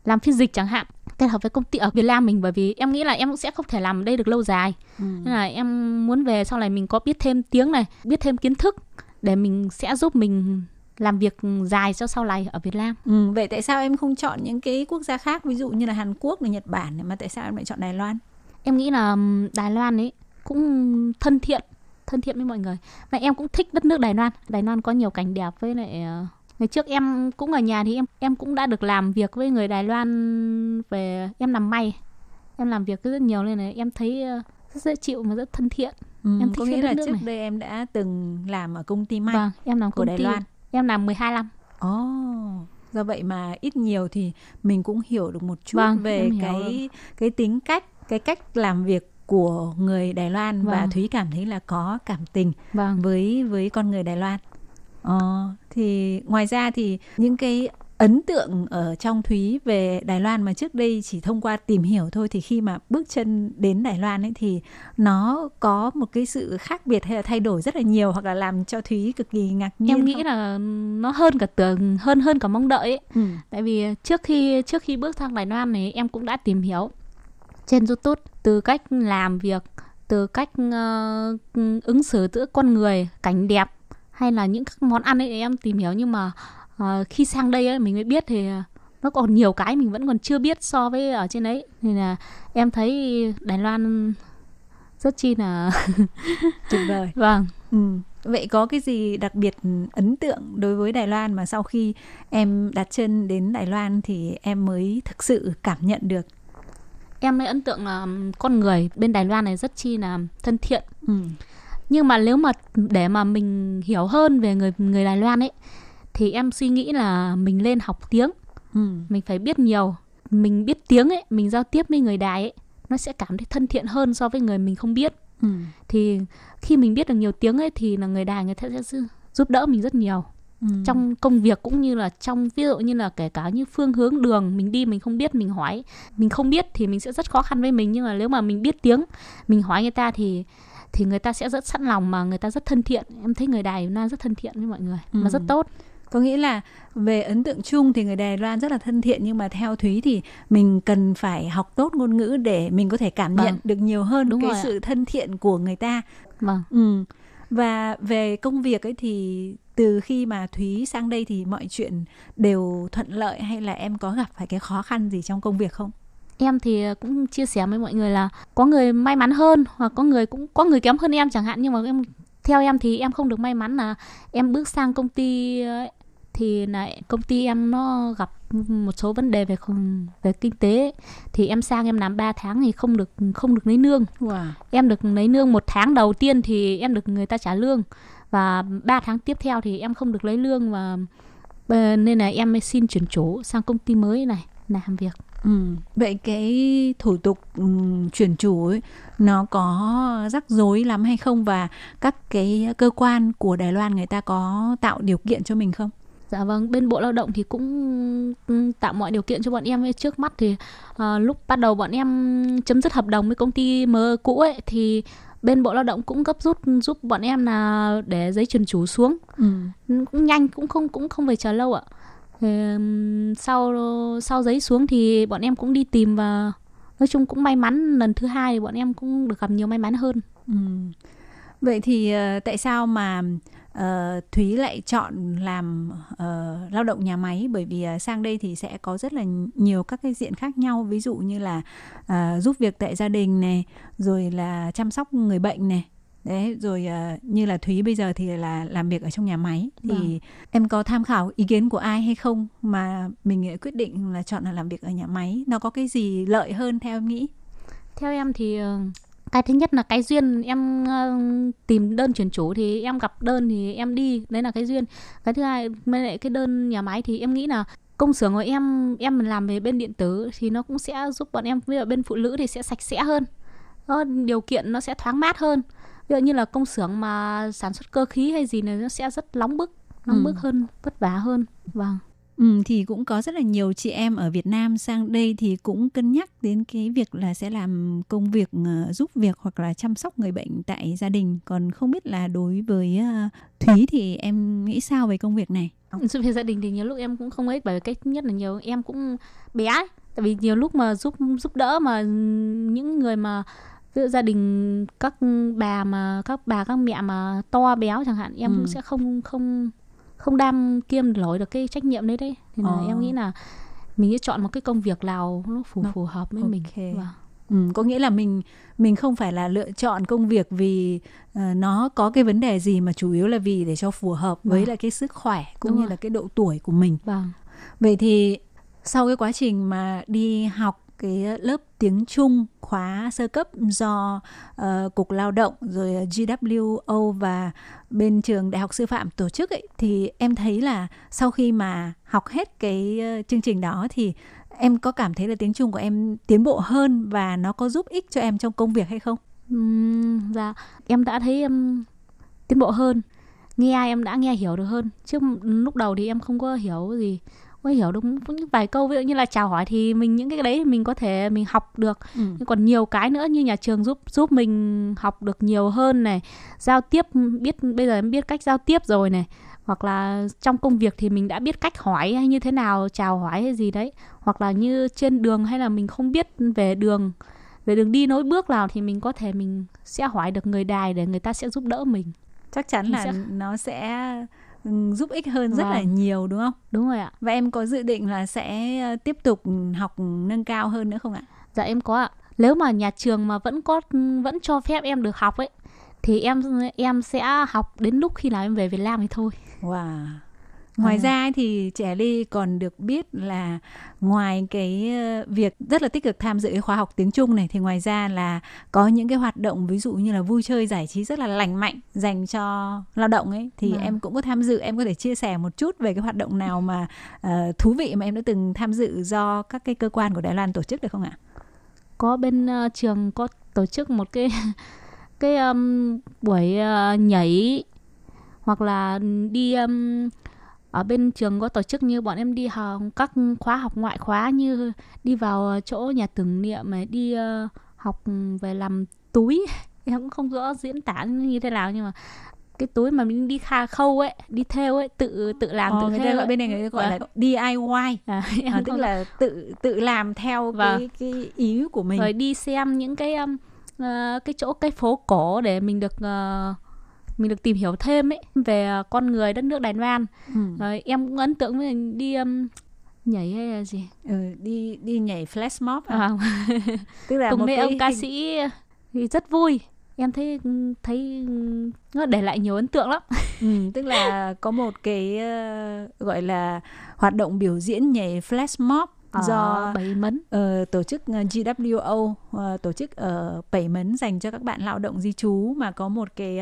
[0.04, 0.86] làm phiên dịch chẳng hạn
[1.18, 3.28] kết hợp với công ty ở Việt Nam mình bởi vì em nghĩ là em
[3.28, 4.74] cũng sẽ không thể làm ở đây được lâu dài.
[4.98, 8.36] Nên là em muốn về sau này mình có biết thêm tiếng này biết thêm
[8.36, 8.76] kiến thức
[9.22, 10.62] để mình sẽ giúp mình
[10.98, 12.94] làm việc dài cho sau này ở Việt Nam.
[13.04, 15.86] Ừ, vậy tại sao em không chọn những cái quốc gia khác ví dụ như
[15.86, 18.18] là Hàn Quốc này, Nhật Bản này, mà tại sao em lại chọn Đài Loan?
[18.62, 19.16] em nghĩ là
[19.54, 20.12] Đài Loan ấy
[20.44, 21.62] cũng thân thiện
[22.06, 22.76] thân thiện với mọi người.
[23.10, 24.32] Và em cũng thích đất nước Đài Loan.
[24.48, 26.26] Đài Loan có nhiều cảnh đẹp với lại ờ,
[26.58, 29.50] ngày trước em cũng ở nhà thì em em cũng đã được làm việc với
[29.50, 31.96] người Đài Loan về em làm may
[32.56, 34.40] em làm việc rất nhiều nên là em thấy ờ,
[34.74, 37.12] rất dễ chịu và rất thân thiện Ừ, Em thích có cái nghĩa là trước
[37.12, 37.20] này.
[37.24, 40.18] đây em đã từng làm ở công ty may vâng em làm của công Đài
[40.18, 40.42] ty Loan.
[40.70, 42.06] em làm 12 năm Ồ,
[42.92, 46.30] do vậy mà ít nhiều thì mình cũng hiểu được một chút Vâng, về em
[46.30, 50.90] hiểu cái cái tính cách, cái cách làm việc của người Đài Loan và Vâng.
[50.90, 54.38] Thúy cảm thấy là có cảm tình vâng với với con người Đài Loan.
[55.06, 60.42] Ờ, thì ngoài ra thì những cái ấn tượng ở trong Thúy về Đài Loan
[60.42, 63.82] mà trước đây chỉ thông qua tìm hiểu thôi thì khi mà bước chân đến
[63.82, 64.60] Đài Loan ấy thì
[64.96, 68.24] nó có một cái sự khác biệt hay là thay đổi rất là nhiều hoặc
[68.24, 70.24] là làm cho Thúy cực kỳ ngạc nhiên em nghĩ không?
[70.24, 70.58] là
[71.00, 73.20] nó hơn cả tưởng hơn hơn cả mong đợi ấy ừ.
[73.50, 76.62] tại vì trước khi trước khi bước sang Đài Loan này em cũng đã tìm
[76.62, 76.90] hiểu
[77.66, 79.62] trên YouTube từ cách làm việc
[80.08, 81.36] từ cách ờ,
[81.84, 83.68] ứng xử giữa con người cảnh đẹp
[84.16, 86.32] hay là những các món ăn ấy em tìm hiểu nhưng mà
[86.76, 88.48] ờ, khi sang đây ấy mình mới biết thì
[89.02, 91.66] nó còn nhiều cái mình vẫn còn chưa biết so với ở trên đấy.
[91.82, 92.16] Nên là
[92.52, 94.12] em thấy Đài Loan
[94.98, 95.70] rất chi là
[96.70, 97.10] tuyệt vời.
[97.14, 97.46] Vâng.
[97.70, 97.78] Ừ.
[98.24, 99.54] vậy có cái gì đặc biệt
[99.92, 101.94] ấn tượng đối với Đài Loan mà sau khi
[102.30, 106.26] em đặt chân đến Đài Loan thì em mới thực sự cảm nhận được?
[107.20, 108.06] Em mới ấn tượng là
[108.38, 110.82] con người bên Đài Loan này rất chi là thân thiện.
[111.06, 111.14] Ừ.
[111.88, 115.52] nhưng mà nếu mà để mà mình hiểu hơn về người người Đài Loan ấy
[116.14, 118.30] thì em suy nghĩ là mình lên học tiếng
[118.74, 118.80] Ừ.
[119.08, 119.94] mình phải biết nhiều
[120.30, 122.52] mình biết tiếng ấy mình giao tiếp với người Đài ấy
[122.88, 125.12] nó sẽ cảm thấy thân thiện hơn so với người mình không biết
[125.42, 125.48] Ừ.
[125.88, 126.20] thì
[126.62, 128.98] khi mình biết được nhiều tiếng ấy thì là người Đài người ta sẽ
[129.34, 130.24] giúp- đỡ mình rất nhiều
[130.60, 130.66] Ừ.
[130.86, 133.92] trong công việc cũng như là trong ví dụ như là kể cả như phương
[133.92, 135.84] hướng đường mình đi mình không biết mình hỏi
[136.16, 138.40] mình không biết thì mình sẽ rất khó khăn với mình nhưng mà nếu mà
[138.40, 139.04] mình biết tiếng
[139.48, 140.44] mình hỏi người ta thì
[140.96, 143.46] thì người ta sẽ rất sẵn lòng mà người ta rất thân thiện em thấy
[143.46, 145.18] người Đài Nam rất thân thiện với mọi người Ừ.
[145.22, 145.66] mà rất tốt
[146.10, 146.60] Có nghĩa là
[146.94, 149.76] về ấn tượng chung thì người Đài Loan rất là thân thiện nhưng mà theo
[149.76, 153.46] Thúy thì mình cần phải học tốt ngôn ngữ để mình có thể cảm nhận
[153.46, 153.58] Vâng.
[153.64, 154.62] được nhiều hơn Đúng cái rồi ạ.
[154.62, 156.02] sự thân thiện của người ta.
[156.40, 157.04] vâng Ừ.
[157.50, 162.04] Và về công việc ấy thì từ khi mà Thúy sang đây thì mọi chuyện
[162.36, 165.58] đều thuận lợi hay là em có gặp phải cái khó khăn gì trong công
[165.58, 165.90] việc không?
[166.38, 169.92] Em thì cũng chia sẻ với mọi người là có người may mắn hơn hoặc
[169.94, 172.02] có người cũng có người kém hơn em chẳng hạn nhưng mà em
[172.44, 173.94] theo em thì em không được may mắn là
[174.32, 175.90] em bước sang công ty ấy,
[176.32, 178.30] thì là công ty em nó gặp
[178.68, 180.92] một số vấn đề về không- về kinh tế.
[181.32, 184.04] Thì em sang em làm 3 tháng thì không được không được lấy lương.
[184.20, 184.46] Wow.
[184.70, 187.82] em được lấy lương một tháng đầu tiên thì em được người ta trả lương.
[188.30, 190.96] Và 3 tháng tiếp theo thì em không được lấy lương và
[191.68, 195.12] ờ, nên là em mới xin chuyển chỗ sang công ty mới này làm việc
[195.44, 195.50] Ừ.
[195.96, 198.82] Vậy cái thủ tục ừm, chuyển chủ ấy
[199.18, 201.68] nó có rắc rối lắm hay không và
[202.00, 205.72] các cái cơ quan của Đài Loan người ta có tạo điều kiện cho mình
[205.72, 205.90] không?
[206.30, 209.64] Dạ vâng, bên Bộ Lao động thì cũng ừ, tạo mọi điều kiện cho bọn
[209.64, 209.92] em.
[209.92, 210.56] Trước mắt thì
[210.96, 214.40] ờ, lúc bắt đầu bọn em chấm dứt hợp đồng với công ty mơ cũ
[214.40, 215.02] ấy thì
[215.42, 218.86] bên Bộ Lao động cũng gấp rút giúp bọn em là để giấy chuyển chủ
[218.86, 219.16] xuống.
[219.36, 219.44] Ừ.
[220.12, 221.82] Cũng nhanh cũng không cũng không phải chờ lâu ạ.
[221.82, 222.04] Ừm,
[223.38, 223.74] sau
[224.20, 226.52] sau giấy xuống thì bọn em cũng đi tìm và
[226.98, 229.66] nói chung cũng may mắn lần thứ hai thì bọn em cũng được gặp nhiều
[229.66, 230.20] may mắn hơn.
[230.46, 230.54] Ừ.
[231.60, 233.22] Vậy thì ờ, tại sao mà
[233.78, 238.38] uh, Thúy lại chọn làm uh, lao động nhà máy bởi vì uh, sang đây
[238.38, 239.24] thì sẽ có rất là
[239.54, 241.62] nhiều các cái diện khác nhau ví dụ như là
[242.00, 243.64] uh, giúp việc tại gia đình này
[243.98, 245.84] rồi là chăm sóc người bệnh này
[246.26, 249.36] đấy rồi ờ, như là Thúy bây giờ thì là làm việc ở trong nhà
[249.36, 249.70] máy.
[249.82, 250.18] Thì Vâng.
[250.50, 254.22] em có tham khảo ý kiến của ai hay không mà mình quyết định là
[254.22, 255.44] chọn là làm việc ở nhà máy?
[255.46, 257.26] Nó có cái gì lợi hơn theo em nghĩ?
[257.96, 258.78] Theo em thì ờ,
[259.32, 260.42] cái thứ nhất là cái duyên.
[260.42, 261.18] Em ờ,
[261.66, 264.22] tìm đơn chuyển chủ thì em gặp đơn thì em đi.
[264.30, 264.84] Đấy là cái duyên.
[265.24, 267.64] Cái thứ hai với lại cái đơn nhà máy thì em nghĩ là
[267.96, 271.10] công xưởng của em em mình làm về bên điện tử thì nó cũng sẽ
[271.12, 273.24] giúp bọn em ví dụ bên phụ nữ thì sẽ sạch sẽ hơn.
[273.88, 275.62] Nó điều kiện nó sẽ thoáng mát hơn
[276.08, 278.88] ví dụ như là công xưởng mà sản xuất cơ khí hay gì này nó
[278.88, 279.72] sẽ rất nóng bức
[280.06, 280.22] nóng Ừ.
[280.24, 281.44] bức hơn vất vả hơn
[281.74, 281.98] vâng
[282.36, 285.56] Ừ, thì cũng có rất là nhiều chị em ở Việt Nam sang đây thì
[285.56, 289.60] cũng cân nhắc đến cái việc là sẽ làm công việc ờ, giúp việc hoặc
[289.60, 291.38] là chăm sóc người bệnh tại gia đình.
[291.44, 293.28] Còn không biết là đối với ờ,
[293.60, 295.70] Thúy thì em nghĩ sao về công việc này?
[296.02, 298.24] giúp việc gia đình thì nhiều lúc em cũng không ấy bởi cái thứ nhất
[298.24, 299.16] là nhiều em cũng
[299.54, 299.86] bé ấy.
[300.14, 302.02] tại vì nhiều lúc mà giúp giúp đỡ mà
[302.72, 303.42] những người mà
[303.96, 305.14] ví dụ gia đình các
[305.56, 308.56] bà mà các bà các mẹ mà to béo chẳng hạn em Ừ.
[308.56, 309.70] cũng sẽ không không
[310.16, 312.86] không đam kiêm nổi được cái trách nhiệm đấy đấy thì là Ờ.
[312.88, 313.32] em nghĩ là
[313.96, 316.50] mình sẽ chọn một cái công việc nào nó phù Nó- phù hợp với ok.
[316.50, 316.62] mình
[316.96, 317.06] Vâng.
[317.50, 318.42] Ừ, có nghĩa là mình
[318.78, 321.00] mình không phải là lựa chọn công việc vì
[321.34, 324.12] ờ, nó có cái vấn đề gì mà chủ yếu là vì để cho phù
[324.12, 324.68] hợp với Vâng.
[324.68, 325.90] lại cái sức khỏe cũng Đúng như rồi.
[325.90, 326.98] là cái độ tuổi của mình.
[327.04, 327.30] vâng
[327.80, 328.38] Vậy thì
[328.84, 334.20] sau cái quá trình mà đi học cái lớp tiếng Trung khóa sơ cấp do
[334.62, 337.50] uh, Cục Lao động rồi ờ, GWO và
[337.90, 341.52] bên trường Đại học Sư phạm tổ chức ấy thì em thấy là sau khi
[341.52, 344.12] mà học hết cái ờ, chương trình đó thì
[344.58, 347.68] em có cảm thấy là tiếng Trung của em tiến bộ hơn và nó có
[347.68, 349.18] giúp ích cho em trong công việc hay không?
[349.50, 350.54] Ừm, dạ
[350.86, 351.84] em đã thấy em
[352.48, 353.02] tiến bộ hơn
[353.56, 356.94] nghe em đã nghe hiểu được hơn chứ lúc đầu thì em không có hiểu
[356.98, 357.20] gì
[357.66, 360.30] có hiểu được những vài câu ví dụ như là chào hỏi thì mình những
[360.30, 361.98] cái đấy mình có thể mình học được.
[362.14, 362.20] Ừ.
[362.38, 366.02] nhưng còn nhiều cái nữa như nhà trường giúp giúp mình học được nhiều hơn
[366.02, 366.20] này
[366.58, 367.06] giao tiếp
[367.40, 369.24] biết bây giờ em biết cách giao tiếp rồi này
[369.64, 372.88] hoặc là trong công việc thì mình đã biết cách hỏi hay như thế nào
[372.92, 373.92] chào hỏi hay gì đấy.
[374.20, 377.12] Hoặc là như trên đường hay là mình không biết về đường
[377.66, 380.64] về đường đi nối bước nào thì mình có thể mình sẽ hỏi được người
[380.64, 382.12] đài để người ta sẽ giúp đỡ mình.
[382.52, 384.10] Chắc chắn Thì là sẽ- nó sẽ
[384.94, 385.94] giúp ích hơn rất là Vâng.
[385.94, 389.16] nhiều đúng không đúng rồi ạ và em có dự định là sẽ ờ, tiếp
[389.22, 389.42] tục
[389.78, 391.22] học nâng cao hơn nữa không ạ
[391.54, 392.10] Dạ em có ạ.
[392.38, 393.80] Nếu mà nhà trường mà vẫn có
[394.22, 395.48] vẫn cho phép em được học ấy
[396.02, 396.42] thì em
[396.76, 399.30] em sẽ học đến lúc khi nào em về Việt Nam thì thôi.
[399.60, 400.06] Wow.
[400.76, 401.02] Ngoài À.
[401.02, 403.58] ra thì trẻ Ly còn được biết là
[404.00, 407.36] ngoài cái ờ, việc rất là tích cực tham dự cái khóa học tiếng Trung
[407.36, 408.40] này thì ngoài ra là
[408.72, 411.26] có những cái hoạt động ví dụ như là vui chơi giải trí rất là
[411.26, 412.42] lành mạnh dành cho
[412.94, 413.80] lao động ấy thì Vâng.
[413.80, 416.16] em cũng có tham dự em có thể chia sẻ một chút về cái hoạt
[416.16, 416.86] động nào mà
[417.20, 420.20] ờ, thú vị mà em đã từng tham dự do các cái cơ quan của
[420.20, 421.18] Đài Loan tổ chức được không ạ?
[421.98, 424.28] Có bên ờ, trường có tổ chức một cái
[425.20, 427.64] cái um, buổi ờ, nhảy
[428.40, 428.98] hoặc là
[429.30, 430.08] đi um,
[430.70, 433.98] ở bên trường có tổ chức như bọn em đi học các khóa học ngoại
[433.98, 434.72] khóa như
[435.04, 438.02] đi vào chỗ nhà tưởng niệm này đi ờ, học
[438.40, 439.46] về làm túi
[439.84, 441.92] em cũng không rõ diễn tả như thế nào nhưng mà
[442.58, 445.78] cái túi mà mình đi kha khâu ấy đi theo ấy tự tự làm Ờ,
[445.82, 446.26] tự người ta gọi ấy.
[446.26, 447.08] bên này người ta gọi là Vâng.
[447.14, 450.88] DIY à, à, tức không- là tự tự làm theo cái Vâng.
[450.98, 452.00] cái ý của mình.
[452.00, 453.36] rồi đi xem những cái um,
[453.78, 456.54] ờ, cái chỗ cái phố cổ để mình được ờ,
[457.18, 460.06] mình được tìm hiểu thêm ấy về ờ, con người đất nước Đài Loan.
[460.34, 460.40] Ừ.
[460.58, 462.48] rồi em cũng ấn tượng với đi um,
[463.04, 463.88] nhảy hay là gì?
[464.04, 465.98] Ừ, đi đi nhảy flash mob à?
[465.98, 466.10] à,
[467.08, 468.38] tức là cùng một với cái ông ca sĩ
[468.92, 469.60] thì rất vui.
[469.96, 470.40] Em thấy
[470.82, 471.26] thấy
[471.94, 473.02] nó để lại nhiều ấn tượng lắm.
[473.40, 476.60] Ừ, tức là có một cái ờ, gọi là
[476.96, 478.88] hoạt động biểu diễn nhảy flash mob
[479.22, 480.20] do bảy mấn.
[480.30, 484.62] ờ, tổ chức ờ, GWO ờ, tổ chức ở Bảy Mấn dành cho các bạn
[484.62, 486.38] lao động di trú mà có một cái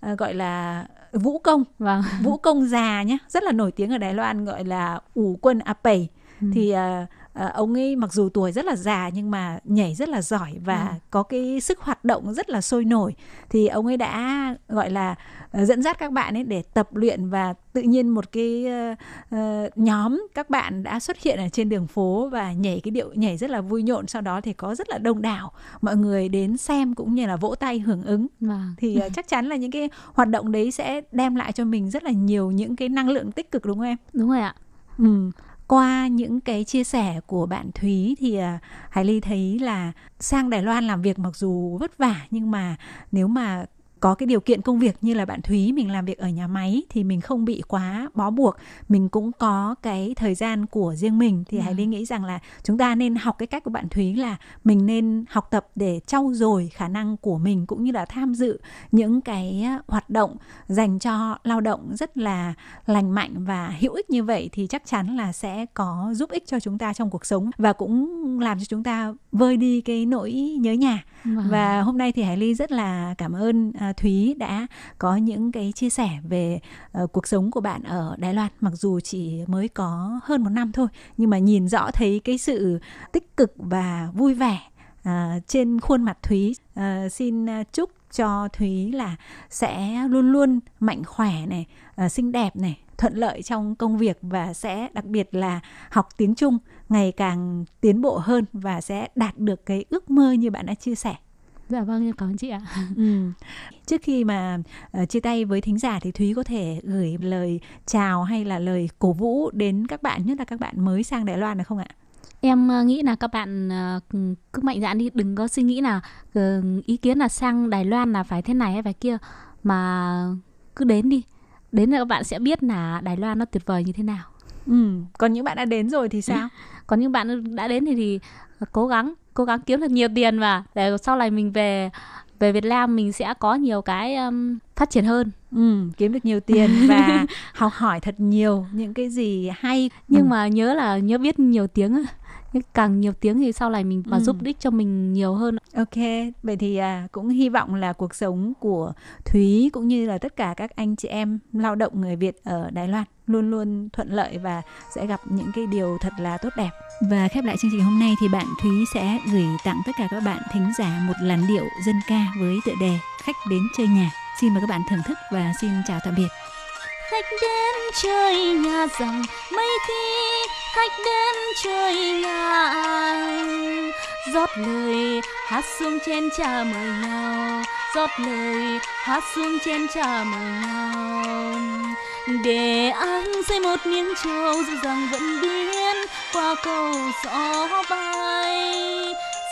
[0.00, 1.64] ờ, gọi là vũ công.
[1.78, 2.02] Vâng.
[2.22, 5.58] Vũ công già nhé rất là nổi tiếng ở Đài Loan gọi là ủ quân
[5.58, 6.08] A Pei
[6.40, 6.46] Ừ.
[6.54, 7.06] thì à,
[7.38, 10.52] à, ông ấy mặc dù tuổi rất là già nhưng mà nhảy rất là giỏi
[10.64, 10.94] và Ừ.
[11.10, 13.14] có cái sức hoạt động rất là sôi nổi
[13.50, 15.14] thì ông ấy đã gọi là
[15.50, 18.94] ờ, dẫn dắt các bạn ấy để tập luyện và tự nhiên một cái ờ,
[19.30, 23.12] ờ, nhóm các bạn đã xuất hiện ở trên đường phố và nhảy cái điệu
[23.14, 26.28] nhảy rất là vui nhộn sau đó thì có rất là đông đảo mọi người
[26.28, 29.56] đến xem cũng như là vỗ tay hưởng ứng vâng thì ờ, chắc chắn là
[29.56, 32.88] những cái hoạt động đấy sẽ đem lại cho mình rất là nhiều những cái
[32.88, 33.96] năng lượng tích cực đúng không em?
[34.12, 34.54] đúng rồi ạ
[34.98, 35.30] Ừ.
[35.68, 38.58] Qua những cái chia sẻ của bạn Thúy thì à,
[38.90, 42.76] Hải Ly thấy là sang Đài Loan làm việc mặc dù vất vả nhưng mà
[43.12, 43.64] nếu mà
[44.00, 46.46] có cái điều kiện công việc như là bạn Thúy mình làm việc ở nhà
[46.46, 48.56] máy thì mình không bị quá bó buộc.
[48.88, 51.44] Mình cũng có cái thời gian của riêng mình.
[51.48, 54.14] Thì Hải Ly nghĩ rằng là chúng ta nên học cái cách của bạn Thúy
[54.14, 58.04] là mình nên học tập để trau dồi khả năng của mình cũng như là
[58.04, 58.60] tham dự
[58.92, 60.36] những cái hoạt động
[60.66, 62.54] dành cho lao động rất là
[62.86, 66.46] lành mạnh và hữu ích như vậy thì chắc chắn là sẽ có giúp ích
[66.46, 70.06] cho chúng ta trong cuộc sống và cũng làm cho chúng ta vơi đi cái
[70.06, 71.04] nỗi nhớ nhà.
[71.24, 71.48] Vâng.
[71.50, 74.66] và hôm nay thì Hải Ly rất là cảm ơn à, Thúy đã
[74.98, 76.60] có những cái chia sẻ về
[76.92, 78.48] ờ, cuộc sống của bạn ở Đài Loan.
[78.60, 82.38] Mặc dù chỉ mới có hơn một năm thôi nhưng mà nhìn rõ thấy cái
[82.38, 82.78] sự
[83.12, 84.60] tích cực và vui vẻ
[85.02, 86.54] à, trên khuôn mặt Thúy.
[86.74, 89.16] À, xin à, chúc cho Thúy là
[89.50, 91.66] sẽ luôn luôn mạnh khỏe này
[91.96, 95.60] à, xinh đẹp này thuận lợi trong công việc và sẽ đặc biệt là
[95.90, 96.58] học tiếng Trung
[96.88, 100.74] ngày càng tiến bộ hơn và sẽ đạt được cái ước mơ như bạn đã
[100.74, 101.14] chia sẻ.
[101.68, 102.60] dạ vâng cảm ơn chị ạ
[102.96, 103.30] Ừ.
[103.86, 104.58] Trước khi mà
[104.92, 108.58] ờ, chia tay với thính giả thì Thúy có thể gửi lời chào hay là
[108.58, 111.64] lời cổ vũ đến các bạn nhất là các bạn mới sang Đài Loan được
[111.66, 111.86] không ạ?
[112.40, 114.00] Em ờ, nghĩ là các bạn ờ,
[114.52, 116.00] cứ mạnh dạn đi, đừng có suy nghĩ là
[116.86, 119.18] ý kiến là sang Đài Loan là phải thế này hay phải kia
[119.62, 120.34] mà
[120.76, 121.22] cứ đến đi.
[121.72, 124.24] Đến là các bạn sẽ biết là Đài Loan nó tuyệt vời như thế nào.
[124.66, 125.00] Ừ.
[125.18, 126.48] Còn những bạn đã đến rồi thì sao?
[126.88, 128.20] Còn những bạn đã đến thì, thì
[128.72, 131.90] cố gắng cố gắng kiếm thật nhiều tiền và để sau này mình về
[132.38, 135.30] về Việt Nam mình sẽ có nhiều cái um, phát triển hơn.
[135.56, 140.22] Ừ, kiếm được nhiều tiền và học hỏi thật nhiều những cái gì hay Nhưng
[140.22, 140.28] Ừ.
[140.28, 142.04] mà nhớ là nhớ biết nhiều tiếng.
[142.52, 144.22] Nhưng càng nhiều tiếng thì sau này mình mà Ừ.
[144.22, 145.96] giúp ích cho mình nhiều hơn Ok,
[146.42, 148.92] vậy thì à, cũng hy vọng là cuộc sống của
[149.24, 152.70] Thúy cũng như là tất cả các anh chị em lao động người Việt ở
[152.70, 154.62] Đài Loan luôn luôn thuận lợi và
[154.94, 156.70] sẽ gặp những cái điều thật là tốt đẹp.
[157.10, 160.08] Và khép lại chương trình hôm nay thì bạn Thúy sẽ gửi tặng tất cả
[160.10, 163.86] các bạn thính giả một làn điệu dân ca với tựa đề Khách đến chơi
[163.86, 164.10] nhà.
[164.40, 166.28] Xin mời các bạn thưởng thức và xin chào tạm biệt
[167.10, 171.34] khách đến chơi nhà rằng mấy khi khách đến
[171.64, 172.74] chơi nhà
[174.32, 177.62] rót lời, hát xuống trên trà mời nhau.
[177.94, 181.54] Rót lời, hát xuống trên trà mời nhau.
[182.44, 185.96] Để anh xây một miếng trầu dù rằng vẫn biến
[186.32, 186.94] qua cầu
[187.24, 188.72] gió bay.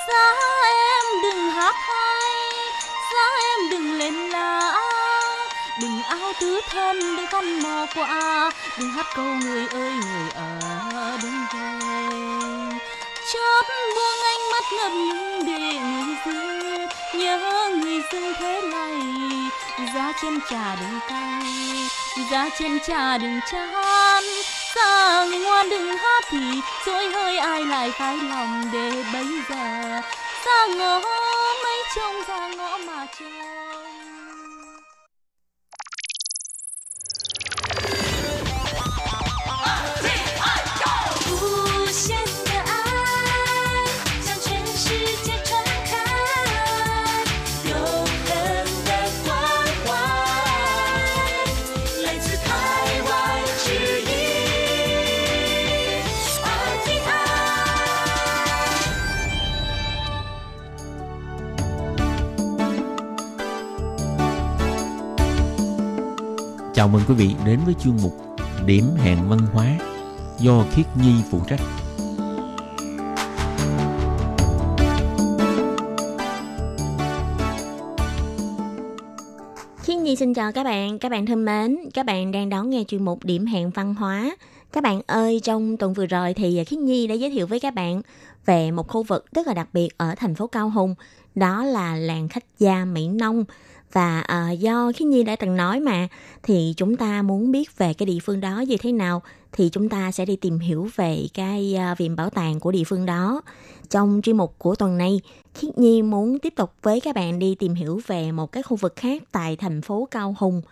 [0.09, 0.35] Giá
[0.65, 2.51] em đừng hát hay
[3.15, 4.26] giá em đừng lên
[5.81, 11.19] đừng áo tứ thân đừng khăn mò qua đừng hát câu người ơi, người ở
[11.23, 12.17] đừng về
[13.33, 13.63] chớp
[13.95, 19.01] buông ánh mắt ngập ngừng để người dưng nhớ người dưng thế này.
[19.95, 21.43] Giá trên trà đừng cay.
[22.31, 24.25] Giá trên trà đừng chán
[24.75, 30.01] xa người ngoan đừng hát thì dối hơi ai lại khai lòng để bây giờ.
[30.45, 31.01] Xa ngõ
[31.65, 33.86] mấy trông ra ngõ mà trông
[66.87, 68.13] Chào mừng quý vị đến với chương mục
[68.67, 69.79] Điểm hẹn văn hóa
[70.41, 71.61] do Khiết Nhi phụ trách.
[79.83, 82.85] Khiết Nhi xin chào các bạn, các bạn thân mến, các bạn đang đón nghe
[82.89, 84.37] chuyên mục Điểm hẹn văn hóa.
[84.73, 87.75] Các bạn ơi, trong tuần vừa rồi thì Khiết Nhi đã giới thiệu với các
[87.75, 88.03] bạn
[88.47, 90.95] về một khu vực rất là đặc biệt ở thành phố Cao Hùng,
[91.35, 93.45] đó là làng khách gia Mỹ Nông
[93.93, 96.09] và uh, do khi nhi đã từng nói mà
[96.43, 99.23] thì chúng ta muốn biết về cái địa phương đó như thế nào
[99.53, 102.85] thì chúng ta sẽ đi tìm hiểu về cái uh, viện bảo tàng của địa
[102.85, 103.43] phương đó
[103.91, 105.21] trong chuyên mục của tuần này
[105.55, 108.77] khiết nhi muốn tiếp tục với các bạn đi tìm hiểu về một cái khu
[108.77, 110.63] vực khác tại thành phố cao hùng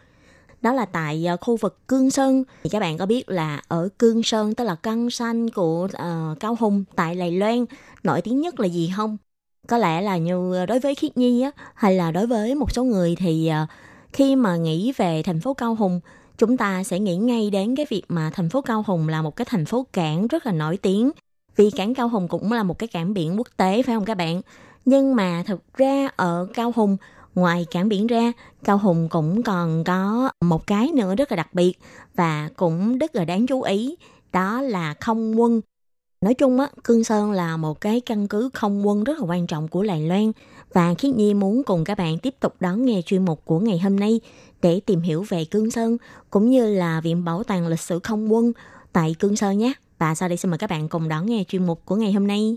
[0.64, 2.44] đó là tại uh, khu vực Cương Sơn.
[2.62, 6.40] Thì các bạn có biết là ở Cương Sơn tức là căn xanh của uh,
[6.40, 7.64] Cao Hùng tại Lài Loan
[8.02, 9.16] nổi tiếng nhất là gì không?
[9.68, 12.72] Có lẽ là như ờ, đối với khiết nhi á, hay là đối với một
[12.72, 13.66] số người thì ờ,
[14.12, 16.00] khi mà nghĩ về thành phố cao hùng,
[16.38, 19.36] chúng ta sẽ nghĩ ngay đến cái việc mà thành phố cao hùng là một
[19.36, 21.10] cái thành phố cảng rất là nổi tiếng.
[21.56, 24.16] Vì cảng cao hùng cũng là một cái cảng biển quốc tế, phải không các
[24.16, 24.40] bạn?
[24.84, 26.96] Nhưng mà thực ra ở cao hùng,
[27.34, 28.32] ngoài cảng biển ra,
[28.64, 31.78] cao hùng cũng còn có một cái nữa rất là đặc biệt
[32.14, 33.96] và cũng rất là đáng chú ý,
[34.32, 35.60] đó là không quân.
[36.24, 39.46] Nói chung á, Cương Sơn là một cái căn cứ không quân rất là quan
[39.46, 40.32] trọng của Lài Loan
[40.72, 43.78] và Khiết Nhi muốn cùng các bạn tiếp tục đón nghe chuyên mục của ngày
[43.78, 44.20] hôm nay
[44.62, 45.96] để tìm hiểu về Cương Sơn
[46.30, 48.52] cũng như là Viện Bảo tàng Lịch sử Không quân
[48.92, 49.72] tại Cương Sơn nhé.
[49.98, 52.26] Và sau đây xin mời các bạn cùng đón nghe chuyên mục của ngày hôm
[52.26, 52.56] nay.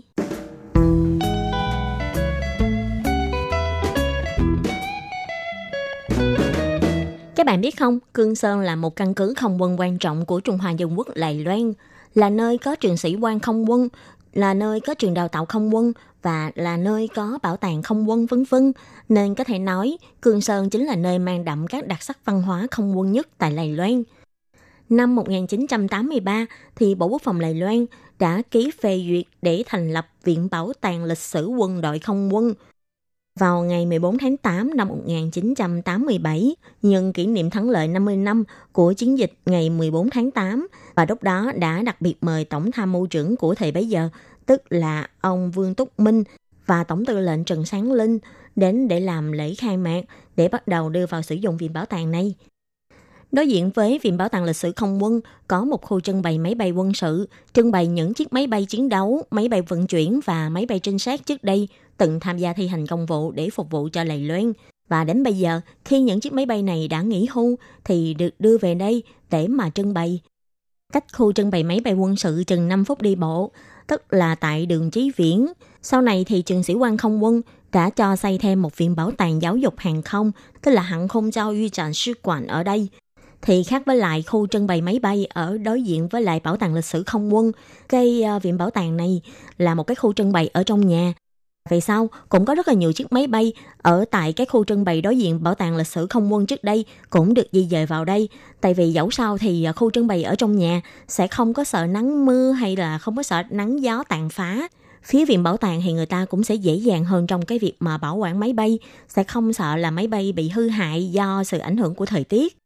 [7.34, 10.40] Các bạn biết không, Cương Sơn là một căn cứ không quân quan trọng của
[10.40, 11.72] Trung Hoa Dân Quốc Lài Loan
[12.18, 13.88] là nơi có trường sĩ quan không quân,
[14.32, 15.92] là nơi có trường đào tạo không quân
[16.22, 18.72] và là nơi có bảo tàng không quân vân vân
[19.08, 22.42] nên có thể nói Cương Sơn chính là nơi mang đậm các đặc sắc văn
[22.42, 24.02] hóa không quân nhất tại Lài Loan.
[24.88, 26.46] Năm 1983
[26.76, 27.86] thì Bộ Quốc phòng Lài Loan
[28.18, 32.34] đã ký phê duyệt để thành lập Viện Bảo tàng Lịch sử Quân đội Không
[32.34, 32.54] quân
[33.38, 38.92] vào ngày 14 tháng 8 năm 1987, nhân kỷ niệm thắng lợi 50 năm của
[38.92, 42.92] chiến dịch ngày 14 tháng 8, và lúc đó đã đặc biệt mời Tổng tham
[42.92, 44.08] mưu trưởng của thời bấy giờ,
[44.46, 46.24] tức là ông Vương Túc Minh
[46.66, 48.18] và Tổng tư lệnh Trần Sáng Linh
[48.56, 50.00] đến để làm lễ khai mạc
[50.36, 52.34] để bắt đầu đưa vào sử dụng viện bảo tàng này.
[53.32, 56.38] Đối diện với Viện Bảo tàng Lịch sử Không quân có một khu trưng bày
[56.38, 59.86] máy bay quân sự, trưng bày những chiếc máy bay chiến đấu, máy bay vận
[59.86, 61.68] chuyển và máy bay trinh sát trước đây
[61.98, 64.52] từng tham gia thi hành công vụ để phục vụ cho Lầy Loan.
[64.88, 68.30] Và đến bây giờ, khi những chiếc máy bay này đã nghỉ hưu thì được
[68.38, 70.20] đưa về đây để mà trưng bày.
[70.92, 73.50] Cách khu trưng bày máy bay quân sự chừng 5 phút đi bộ,
[73.86, 75.46] tức là tại đường Chí Viễn.
[75.82, 77.42] Sau này thì trường sĩ quan không quân
[77.72, 80.32] đã cho xây thêm một viện bảo tàng giáo dục hàng không,
[80.62, 82.88] tức là hạng không giao uy trạng sư quản ở đây
[83.42, 86.56] thì khác với lại khu trưng bày máy bay ở đối diện với lại bảo
[86.56, 87.52] tàng lịch sử không quân.
[87.88, 89.20] Cái uh, viện bảo tàng này
[89.58, 91.12] là một cái khu trưng bày ở trong nhà
[91.68, 93.52] về sau Cũng có rất là nhiều chiếc máy bay
[93.82, 96.64] ở tại cái khu trưng bày đối diện bảo tàng lịch sử không quân trước
[96.64, 98.28] đây cũng được di dời vào đây.
[98.60, 101.64] Tại vì dẫu sao thì à, khu trưng bày ở trong nhà sẽ không có
[101.64, 104.68] sợ nắng mưa hay là không có sợ nắng gió tàn phá.
[105.02, 107.76] Phía viện bảo tàng thì người ta cũng sẽ dễ dàng hơn trong cái việc
[107.80, 111.44] mà bảo quản máy bay, sẽ không sợ là máy bay bị hư hại do
[111.44, 112.56] sự ảnh hưởng của thời tiết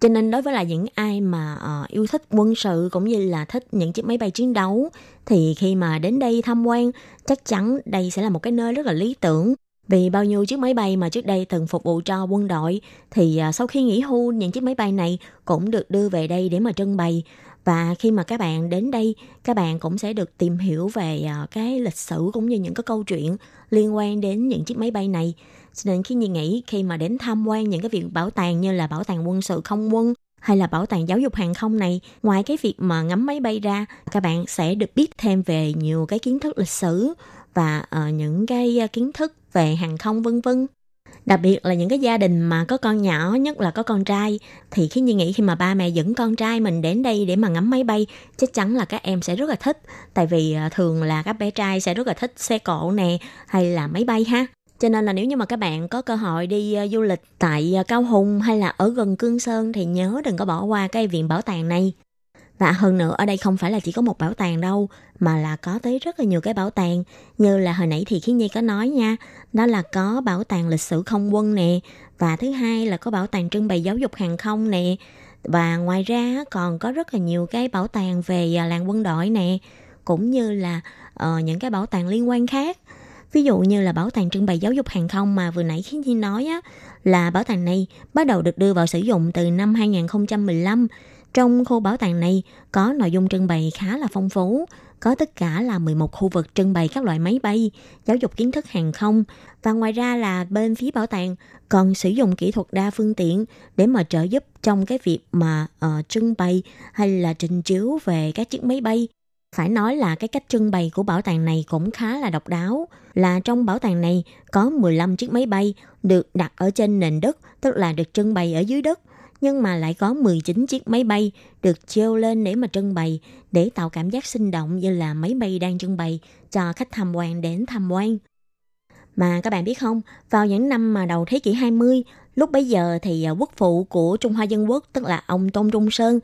[0.00, 3.30] cho nên đối với là những ai mà uh, yêu thích quân sự cũng như
[3.30, 4.88] là thích những chiếc máy bay chiến đấu
[5.26, 6.90] thì khi mà đến đây tham quan
[7.26, 9.54] chắc chắn đây sẽ là một cái nơi rất là lý tưởng
[9.88, 12.80] vì bao nhiêu chiếc máy bay mà trước đây từng phục vụ cho quân đội
[13.10, 16.26] thì uh, sau khi nghỉ hưu những chiếc máy bay này cũng được đưa về
[16.26, 17.22] đây để mà trưng bày
[17.68, 21.26] Và khi mà các bạn đến đây, các bạn cũng sẽ được tìm hiểu về
[21.44, 23.36] uh, cái lịch sử cũng như những cái câu chuyện
[23.70, 25.34] liên quan đến những chiếc máy bay này.
[25.84, 28.60] Cho nên khi Nhi nghĩ khi mà đến tham quan những cái viện bảo tàng
[28.60, 31.54] như là bảo tàng quân sự không quân hay là bảo tàng giáo dục hàng
[31.54, 35.18] không này, ngoài cái việc mà ngắm máy bay ra, các bạn sẽ được biết
[35.18, 37.14] thêm về nhiều cái kiến thức lịch sử
[37.54, 40.66] và uh, những cái ờ, kiến thức về hàng không vân vân.
[41.26, 44.04] Đặc biệt là những cái gia đình mà có con nhỏ, nhất là có con
[44.04, 44.38] trai,
[44.70, 47.36] thì khi như nghĩ khi mà ba mẹ dẫn con trai mình đến đây để
[47.36, 48.06] mà ngắm máy bay,
[48.36, 49.78] chắc chắn là các em sẽ rất là thích.
[50.14, 53.18] Tại vì ờ, thường là các bé trai sẽ rất là thích xe cộ nè,
[53.46, 54.46] hay là máy bay ha.
[54.78, 57.22] Cho nên là nếu như mà các bạn có cơ hội đi ờ, du lịch
[57.38, 60.62] tại ờ, Cao Hùng hay là ở gần Cương Sơn thì nhớ đừng có bỏ
[60.62, 61.92] qua cái viện bảo tàng này.
[62.58, 64.88] Và hơn nữa ở đây không phải là chỉ có một bảo tàng đâu
[65.20, 67.04] mà là có tới rất là nhiều cái bảo tàng.
[67.38, 69.16] Như là hồi nãy thì Khiến Nhi có nói nha
[69.52, 71.80] đó là có bảo tàng lịch sử không quân nè
[72.18, 74.96] và thứ hai là có bảo tàng trưng bày giáo dục hàng không nè.
[75.44, 79.02] Và ngoài ra còn có rất là nhiều cái bảo tàng về ờ, làng quân
[79.02, 79.58] đội nè
[80.04, 80.80] cũng như là
[81.24, 82.78] uh, những cái bảo tàng liên quan khác.
[83.32, 85.82] Ví dụ như là bảo tàng trưng bày giáo dục hàng không mà vừa nãy
[85.82, 86.60] Khiến Nhi nói á,
[87.04, 90.86] là bảo tàng này bắt đầu được đưa vào sử dụng từ năm 2015.
[91.34, 94.66] Trong khu bảo tàng này có nội dung trưng bày khá là phong phú,
[95.00, 97.70] có tất cả là 11 khu vực trưng bày các loại máy bay,
[98.06, 99.24] giáo dục kiến thức hàng không
[99.62, 101.36] và ngoài ra là bên phía bảo tàng
[101.68, 103.44] còn sử dụng kỹ thuật đa phương tiện
[103.76, 106.62] để mà trợ giúp trong cái việc mà uh, trưng bày
[106.92, 109.08] hay là trình chiếu về các chiếc máy bay
[109.56, 112.48] phải nói là cái cách trưng bày của bảo tàng này cũng khá là độc
[112.48, 117.00] đáo, là trong bảo tàng này có 15 chiếc máy bay được đặt ở trên
[117.00, 119.00] nền đất, tức là được trưng bày ở dưới đất,
[119.40, 121.32] nhưng mà lại có 19 chiếc máy bay
[121.62, 123.20] được treo lên để mà trưng bày,
[123.52, 126.20] để tạo cảm giác sinh động như là máy bay đang trưng bày
[126.50, 128.18] cho khách tham quan đến tham quan.
[129.16, 132.02] Mà các bạn biết không, vào những năm mà đầu thế kỷ 20,
[132.34, 135.50] lúc bấy giờ thì à, quốc phụ của Trung Hoa Dân Quốc, tức là ông
[135.50, 136.20] Tôn Trung Sơn,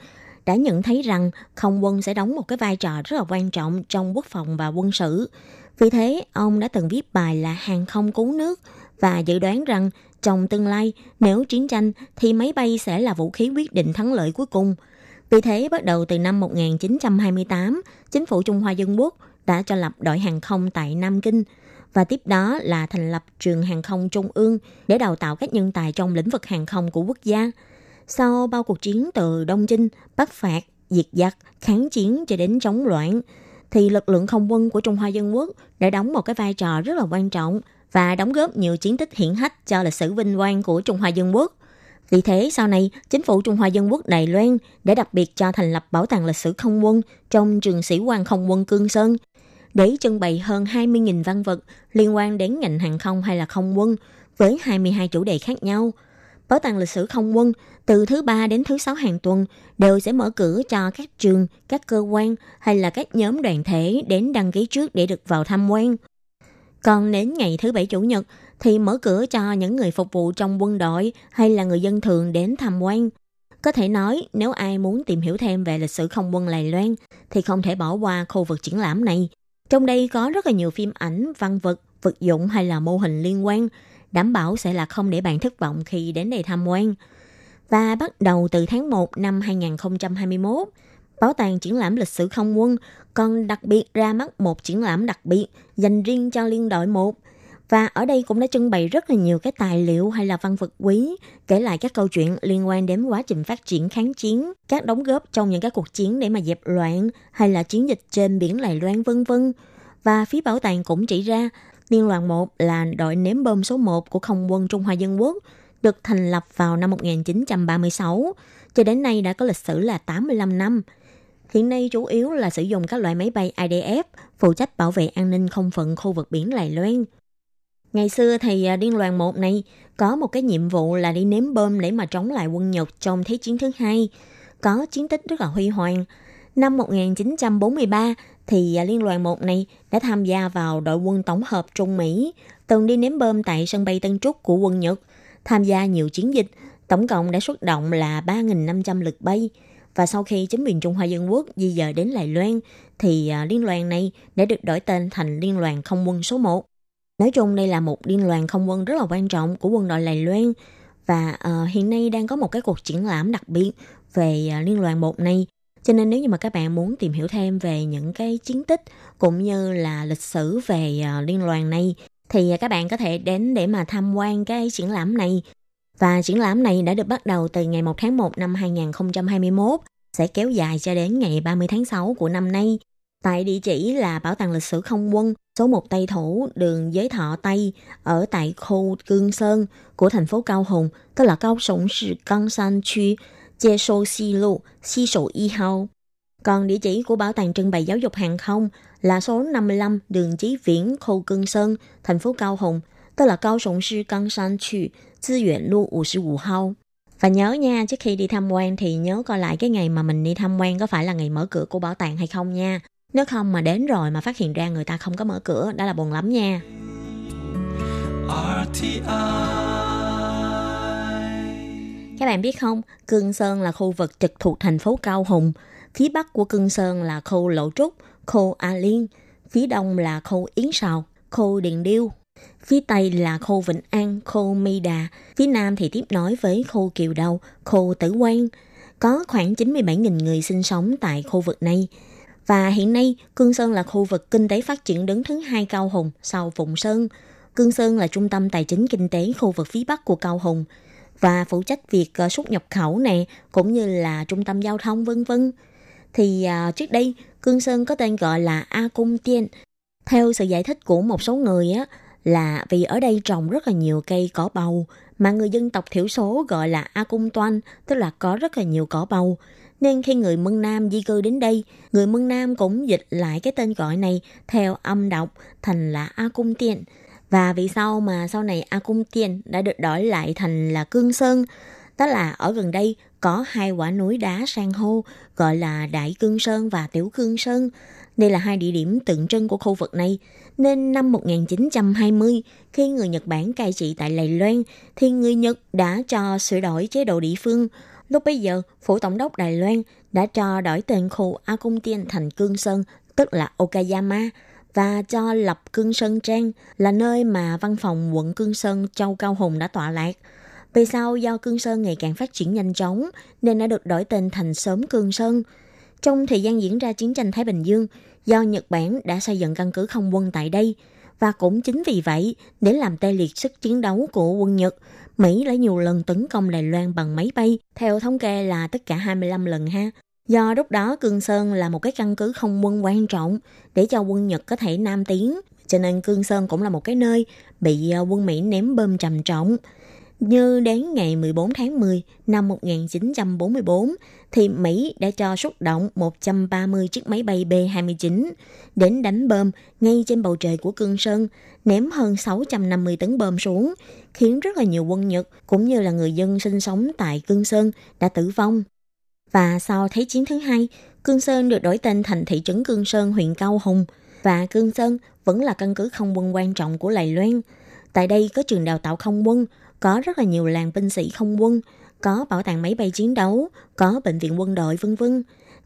[0.46, 3.50] đã nhận thấy rằng không quân sẽ đóng một cái vai trò rất là quan
[3.50, 5.30] trọng trong quốc phòng và quân sự.
[5.78, 8.60] Vì thế, ông đã từng viết bài là hàng không cứu nước
[9.00, 9.90] và dự đoán rằng
[10.22, 13.92] trong tương lai, nếu chiến tranh thì máy bay sẽ là vũ khí quyết định
[13.92, 14.74] thắng lợi cuối cùng.
[15.30, 19.16] Vì thế, bắt đầu từ năm 1928, chính phủ Trung Hoa Dân Quốc
[19.46, 21.44] đã cho lập đội hàng không tại Nam Kinh
[21.92, 25.54] và tiếp đó là thành lập trường hàng không trung ương để đào tạo các
[25.54, 27.50] nhân tài trong lĩnh vực hàng không của quốc gia.
[28.06, 32.60] Sau bao cuộc chiến từ Đông Chinh, Bắc Phạt, diệt giặc, kháng chiến cho đến
[32.60, 33.20] chống loạn,
[33.70, 36.54] thì lực lượng không quân của Trung Hoa Dân Quốc đã đóng một cái vai
[36.54, 37.60] trò rất là quan trọng
[37.92, 40.98] và đóng góp nhiều chiến tích hiển hách cho lịch sử vinh quang của Trung
[40.98, 41.52] Hoa Dân Quốc.
[42.10, 45.36] Vì thế, sau này, chính phủ Trung Hoa Dân Quốc Đài Loan đã đặc biệt
[45.36, 47.00] cho thành lập Bảo tàng lịch sử không quân
[47.30, 49.16] trong trường sĩ quan không quân Cương Sơn
[49.74, 51.60] để trưng bày hơn 20.000 văn vật
[51.92, 53.96] liên quan đến ngành hàng không hay là không quân
[54.36, 55.90] với 22 chủ đề khác nhau–
[56.54, 57.52] Bảo tàng lịch sử không quân
[57.86, 59.46] từ thứ ba đến thứ sáu hàng tuần
[59.78, 63.64] đều sẽ mở cửa cho các trường, các cơ quan hay là các nhóm đoàn
[63.64, 65.96] thể đến đăng ký trước để được vào tham quan.
[66.82, 68.26] Còn đến ngày thứ bảy chủ nhật
[68.60, 72.00] thì mở cửa cho những người phục vụ trong quân đội hay là người dân
[72.00, 73.08] thường đến tham quan.
[73.62, 76.70] Có thể nói nếu ai muốn tìm hiểu thêm về lịch sử không quân Lài
[76.70, 76.94] Loan
[77.30, 79.28] thì không thể bỏ qua khu vực triển lãm này.
[79.70, 82.96] Trong đây có rất là nhiều phim ảnh, văn vật, vật dụng hay là mô
[82.96, 83.68] hình liên quan
[84.14, 86.94] đảm bảo sẽ là không để bạn thất vọng khi đến đây tham quan.
[87.68, 90.68] Và bắt đầu từ tháng 1 năm 2021,
[91.20, 92.76] Bảo tàng triển lãm lịch sử không quân
[93.14, 95.46] còn đặc biệt ra mắt một triển lãm đặc biệt
[95.76, 97.14] dành riêng cho liên đội 1.
[97.68, 100.36] Và ở đây cũng đã trưng bày rất là nhiều cái tài liệu hay là
[100.36, 103.88] văn vật quý, kể lại các câu chuyện liên quan đến quá trình phát triển
[103.88, 107.48] kháng chiến, các đóng góp trong những cái cuộc chiến để mà dẹp loạn hay
[107.48, 109.52] là chiến dịch trên biển Lài Loan vân vân.
[110.02, 111.48] Và phía bảo tàng cũng chỉ ra
[111.88, 115.22] Liên đoàn 1 là đội ném bom số 1 của không quân Trung Hoa Dân
[115.22, 115.36] Quốc,
[115.82, 118.32] được thành lập vào năm 1936,
[118.74, 120.82] cho đến nay đã có lịch sử là 85 năm.
[121.50, 124.02] Hiện nay chủ yếu là sử dụng các loại máy bay IDF
[124.38, 127.04] phụ trách bảo vệ an ninh không phận khu vực biển Lài Loan.
[127.92, 129.62] Ngày xưa thì à, Liên đoàn 1 này
[129.96, 133.00] có một cái nhiệm vụ là đi ném bom để mà chống lại quân Nhật
[133.00, 134.08] trong Thế chiến thứ hai.
[134.60, 136.04] Có chiến tích rất là huy hoàng.
[136.56, 138.14] Năm 1943
[138.46, 141.96] thì à, Liên đoàn 1 này đã tham gia vào đội quân tổng hợp Trung
[141.96, 142.32] Mỹ,
[142.66, 145.00] từng đi ném bom tại sân bay Tân Trúc của quân Nhật,
[145.44, 146.46] tham gia nhiều chiến dịch,
[146.88, 149.50] tổng cộng đã xuất động là 3.500 lực bay.
[149.94, 152.60] Và sau khi chính quyền Trung Hoa Dân Quốc di dời đến Lài Loan,
[152.98, 156.38] thì à, liên đoàn này đã được đổi tên thành Liên đoàn Không quân số
[156.38, 156.64] 1.
[157.18, 159.88] Nói chung đây là một liên đoàn không quân rất là quan trọng của quân
[159.88, 160.52] đội Lài Loan
[161.06, 163.70] và uh, hiện nay đang có một cái cuộc triển lãm đặc biệt
[164.14, 165.46] về uh, liên đoàn một này
[165.84, 168.64] cho nên nếu như mà các bạn muốn tìm hiểu thêm về những cái chiến
[168.64, 168.82] tích
[169.18, 171.94] cũng như là lịch sử về à, liên đoàn này
[172.28, 175.42] thì à, các bạn có thể đến để mà tham quan cái triển lãm này.
[175.98, 179.80] Và triển lãm này đã được bắt đầu từ ngày 1 tháng 1 năm 2021
[180.12, 182.78] sẽ kéo dài cho đến ngày 30 tháng 6 của năm nay.
[183.22, 186.94] Tại địa chỉ là Bảo tàng lịch sử không quân số 1 Tây Thủ, đường
[186.94, 187.72] Giới Thọ Tây,
[188.02, 189.66] ở tại khu Cương Sơn
[189.96, 193.02] của thành phố Cao Hùng, tức là Cao Sổng 市 Căng San Chu,
[193.58, 195.88] Chê Sô Si Lu, Si Sổ Y Hao.
[196.42, 198.68] Còn địa chỉ của Bảo tàng trưng bày giáo dục hàng không
[199.02, 202.80] là số 55 đường Chí Viễn, khu Cương Sơn, thành phố Cao Hùng,
[203.16, 204.78] tức là Cao Sổng Sư Căng San Chu,
[205.28, 206.74] Tư Yuan Lu 55 Hao.
[207.20, 210.02] Và nhớ nha, trước khi đi tham quan thì nhớ coi lại cái ngày mà
[210.02, 212.54] mình đi tham quan có phải là ngày mở cửa của bảo tàng hay không
[212.54, 212.80] nha.
[213.12, 215.72] Nếu không mà đến rồi mà phát hiện ra người ta không có mở cửa,
[215.76, 216.60] đó là buồn lắm nha.
[222.24, 225.52] Các bạn biết không, Cương Sơn là khu vực trực thuộc thành phố Cao Hùng.
[225.94, 227.94] Phía bắc của Cương Sơn là khu Lộ Trúc,
[228.26, 229.06] khu A Liên.
[229.50, 232.10] Phía đông là khu Yến Sào, khu Điện Điêu.
[232.62, 235.06] Phía tây là khu Vĩnh An, khu Mi Đà.
[235.36, 238.48] Phía nam thì tiếp nối với khu Kiều Đầu, khu Tử Quan.
[238.98, 241.88] Có khoảng 97.000 người sinh sống tại khu vực này.
[242.46, 245.66] Và hiện nay, Cương Sơn là khu vực kinh tế phát triển đứng thứ hai
[245.66, 247.08] Cao Hùng sau Phụng Sơn.
[247.54, 250.38] Cương Sơn là trung tâm tài chính kinh tế khu vực phía Bắc của Cao
[250.38, 250.64] Hùng
[251.20, 254.78] và phụ trách việc ờ, xuất nhập khẩu này cũng như là trung tâm giao
[254.78, 255.52] thông vân vân.
[256.12, 259.46] Thì à, trước đây, Cương Sơn có tên gọi là A Cung Tiên.
[260.06, 261.84] Theo sự giải thích của một số người á,
[262.24, 264.86] là vì ở đây trồng rất là nhiều cây cỏ bầu
[265.18, 268.58] mà người dân tộc thiểu số gọi là A Cung Toan, tức là có rất
[268.58, 269.38] là nhiều cỏ bầu.
[269.80, 273.40] Nên khi người Mân Nam di cư đến đây, người Mân Nam cũng dịch lại
[273.40, 276.82] cái tên gọi này theo âm đọc thành là A Cung Tiên.
[277.34, 280.84] Và vì sao mà sau này A Cung Tiên đã được đổi lại thành là
[280.84, 281.44] Cương Sơn?
[281.98, 285.04] Đó là ở gần đây có hai quả núi đá san hô
[285.36, 287.70] gọi là Đại Cương Sơn và Tiểu Cương Sơn.
[288.16, 290.18] Đây là hai địa điểm tượng trưng của khu vực này.
[290.58, 294.62] Nên năm 1920, khi người Nhật Bản cai trị tại Lầy Loan,
[294.96, 297.68] thì người Nhật đã cho sửa đổi chế độ địa phương.
[298.08, 299.82] Lúc bây giờ, Phủ Tổng đốc Đài Loan
[300.12, 302.84] đã cho đổi tên khu A Cung Tiên thành Cương Sơn,
[303.16, 304.30] tức là Okayama,
[304.74, 309.16] và cho lập Cương Sơn Trang là nơi mà văn phòng quận Cương Sơn Châu
[309.16, 310.16] Cao Hùng đã tọa lạc.
[310.74, 313.10] Về sau, do Cương Sơn ngày càng phát triển nhanh chóng,
[313.42, 315.42] nên đã được đổi tên thành sớm Cương Sơn.
[316.02, 317.86] Trong thời gian diễn ra chiến tranh Thái Bình Dương,
[318.26, 320.74] do Nhật Bản đã xây dựng căn cứ không quân tại đây,
[321.18, 324.76] và cũng chính vì vậy, để làm tê liệt sức chiến đấu của quân Nhật,
[325.18, 328.66] Mỹ đã nhiều lần tấn công Đài Loan bằng máy bay, theo thống kê là
[328.66, 329.90] tất cả 25 lần ha.
[330.28, 333.38] Do lúc đó Cương Sơn là một cái căn cứ không quân quan trọng
[333.74, 336.84] để cho quân Nhật có thể nam tiến, cho nên Cương Sơn cũng là một
[336.84, 337.26] cái nơi
[337.60, 339.56] bị ờ, quân Mỹ ném bom trầm trọng.
[340.20, 343.94] Như đến ngày 14 tháng 10 năm 1944,
[344.32, 348.30] thì Mỹ đã cho xuất động 130 chiếc máy bay B-29
[348.76, 349.50] đến đánh bom
[349.80, 351.28] ngay trên bầu trời của Cương Sơn,
[351.64, 353.74] ném hơn 650 tấn bom xuống,
[354.14, 357.44] khiến rất là nhiều quân Nhật cũng như là người dân sinh sống tại Cương
[357.44, 357.70] Sơn
[358.00, 358.62] đã tử vong.
[359.34, 360.68] Và sau Thế chiến thứ hai,
[361.04, 363.84] Cương Sơn được đổi tên thành thị trấn Cương Sơn, huyện Cao Hùng.
[364.22, 367.40] Và Cương Sơn vẫn là căn cứ không quân quan trọng của Lài Loan.
[367.92, 369.46] Tại đây có trường đào tạo không quân,
[369.80, 371.60] có rất là nhiều làng binh sĩ không quân,
[372.00, 375.22] có bảo tàng máy bay chiến đấu, có bệnh viện quân đội vân vân.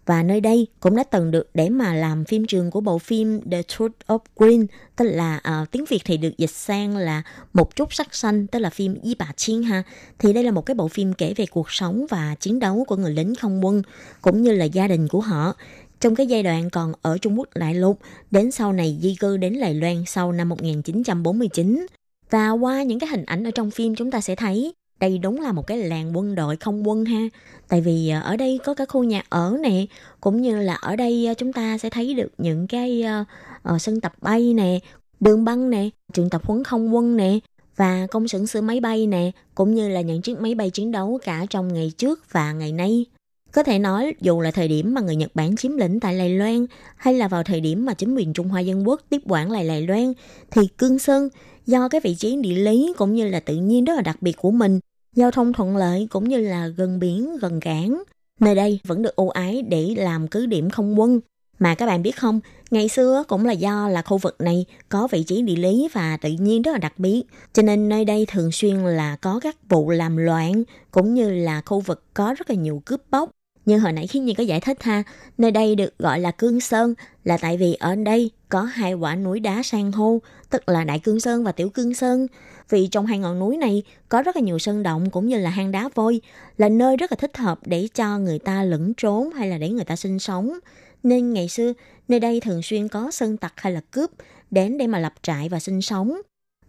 [0.09, 3.41] Và nơi đây cũng đã từng được để mà làm phim trường của bộ phim
[3.51, 7.77] The Truth of Green, tức là uh, tiếng Việt thì được dịch sang là Một
[7.77, 9.83] chút sắc xanh, tức là phim Y Bà Chiến ha.
[10.19, 12.97] Thì đây là một cái bộ phim kể về cuộc sống và chiến đấu của
[12.97, 13.83] người lính không quân,
[14.23, 15.55] cũng như là gia đình của họ
[16.01, 17.99] trong cái giai đoạn còn ở Trung Quốc đại lục,
[18.31, 21.87] đến sau này di cư đến Đài Loan sau năm 1949.
[22.31, 25.40] Và qua những cái hình ảnh ở trong phim chúng ta sẽ thấy đây đúng
[25.40, 27.20] là một cái làng quân đội không quân ha.
[27.68, 29.86] Tại vì ờ, ở đây có cái khu nhà ở nè,
[30.20, 33.26] cũng như là ở đây ờ, chúng ta sẽ thấy được những cái uh,
[33.74, 34.78] uh, sân tập bay nè,
[35.20, 37.38] đường băng nè, trường tập huấn không quân nè,
[37.76, 40.92] và công xưởng sửa máy bay nè, cũng như là những chiếc máy bay chiến
[40.92, 43.07] đấu cả trong ngày trước và ngày nay.
[43.53, 46.30] Có thể nói dù là thời điểm mà người Nhật Bản chiếm lĩnh tại Lài
[46.30, 49.51] Loan hay là vào thời điểm mà chính quyền Trung Hoa Dân Quốc tiếp quản
[49.51, 50.12] lại Lài Loan
[50.51, 51.28] thì Cương Sơn
[51.69, 54.37] do cái vị trí địa lý cũng như là tự nhiên rất là đặc biệt
[54.37, 54.81] của mình,
[55.14, 58.03] giao thông thuận lợi cũng như là gần biển, gần cảng.
[58.41, 61.21] Nơi đây vẫn được ưu ái để làm cứ điểm không quân.
[61.59, 62.41] Mà các bạn biết không,
[62.71, 66.16] ngày xưa cũng là do là khu vực này có vị trí địa lý và
[66.16, 67.23] tự nhiên rất là đặc biệt.
[67.53, 71.62] Cho nên nơi đây thường xuyên là có các vụ làm loạn, cũng như là
[71.66, 73.31] khu vực có rất là nhiều cướp bóc.
[73.69, 75.03] Như hồi nãy khi Nhi có giải thích ha,
[75.39, 76.95] nơi đây được gọi là Cương Sơn
[77.25, 80.19] là tại vì ở đây có hai quả núi đá san hô,
[80.51, 82.27] tức là Đại Cương Sơn và Tiểu Cương Sơn.
[82.71, 85.51] Vì trong hai ngọn núi này có rất là nhiều sơn động cũng như là
[85.51, 86.21] hang đá vôi,
[86.59, 89.69] là nơi rất là thích hợp để cho người ta lẫn trốn hay là để
[89.69, 90.59] người ta sinh sống.
[91.03, 91.73] Nên ngày xưa,
[92.09, 94.11] nơi đây thường xuyên có sơn tặc hay là cướp
[94.51, 96.21] đến để mà lập trại và sinh sống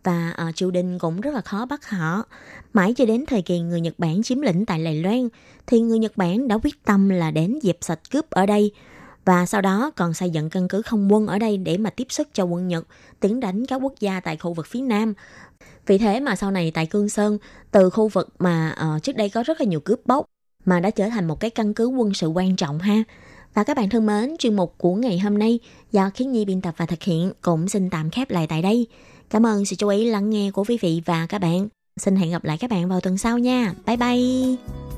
[0.04, 2.24] và uh, triều đình cũng rất là khó bắt họ.
[2.74, 5.30] Mãi cho đến thời kỳ người Nhật Bản chiếm lĩnh tại Đài Loan,
[5.68, 8.72] thì người Nhật Bản đã quyết tâm là đến dẹp sạch cướp ở đây
[9.26, 12.08] và sau đó còn xây dựng căn cứ không quân ở đây để mà tiếp
[12.10, 12.88] sức cho quân Nhật
[13.20, 15.14] tiến đánh các quốc gia tại khu vực phía Nam.
[15.86, 17.38] Vì thế mà sau này tại Cương Sơn,
[17.72, 20.26] từ khu vực mà uh, trước đây có rất là nhiều cướp bóc
[20.66, 23.04] mà đã trở thành một cái căn cứ quân sự quan trọng ha.
[23.54, 25.60] Và các bạn thân mến, chuyên mục của ngày hôm nay
[25.92, 28.88] do Khiến Nhi biên tập và thực hiện cũng xin tạm khép lại tại đây.
[29.30, 31.68] Cảm ơn sự chú ý lắng nghe của quý vị và các bạn.
[31.98, 33.74] Xin hẹn gặp lại các bạn vào tuần sau nha.
[33.86, 34.89] Bye bye!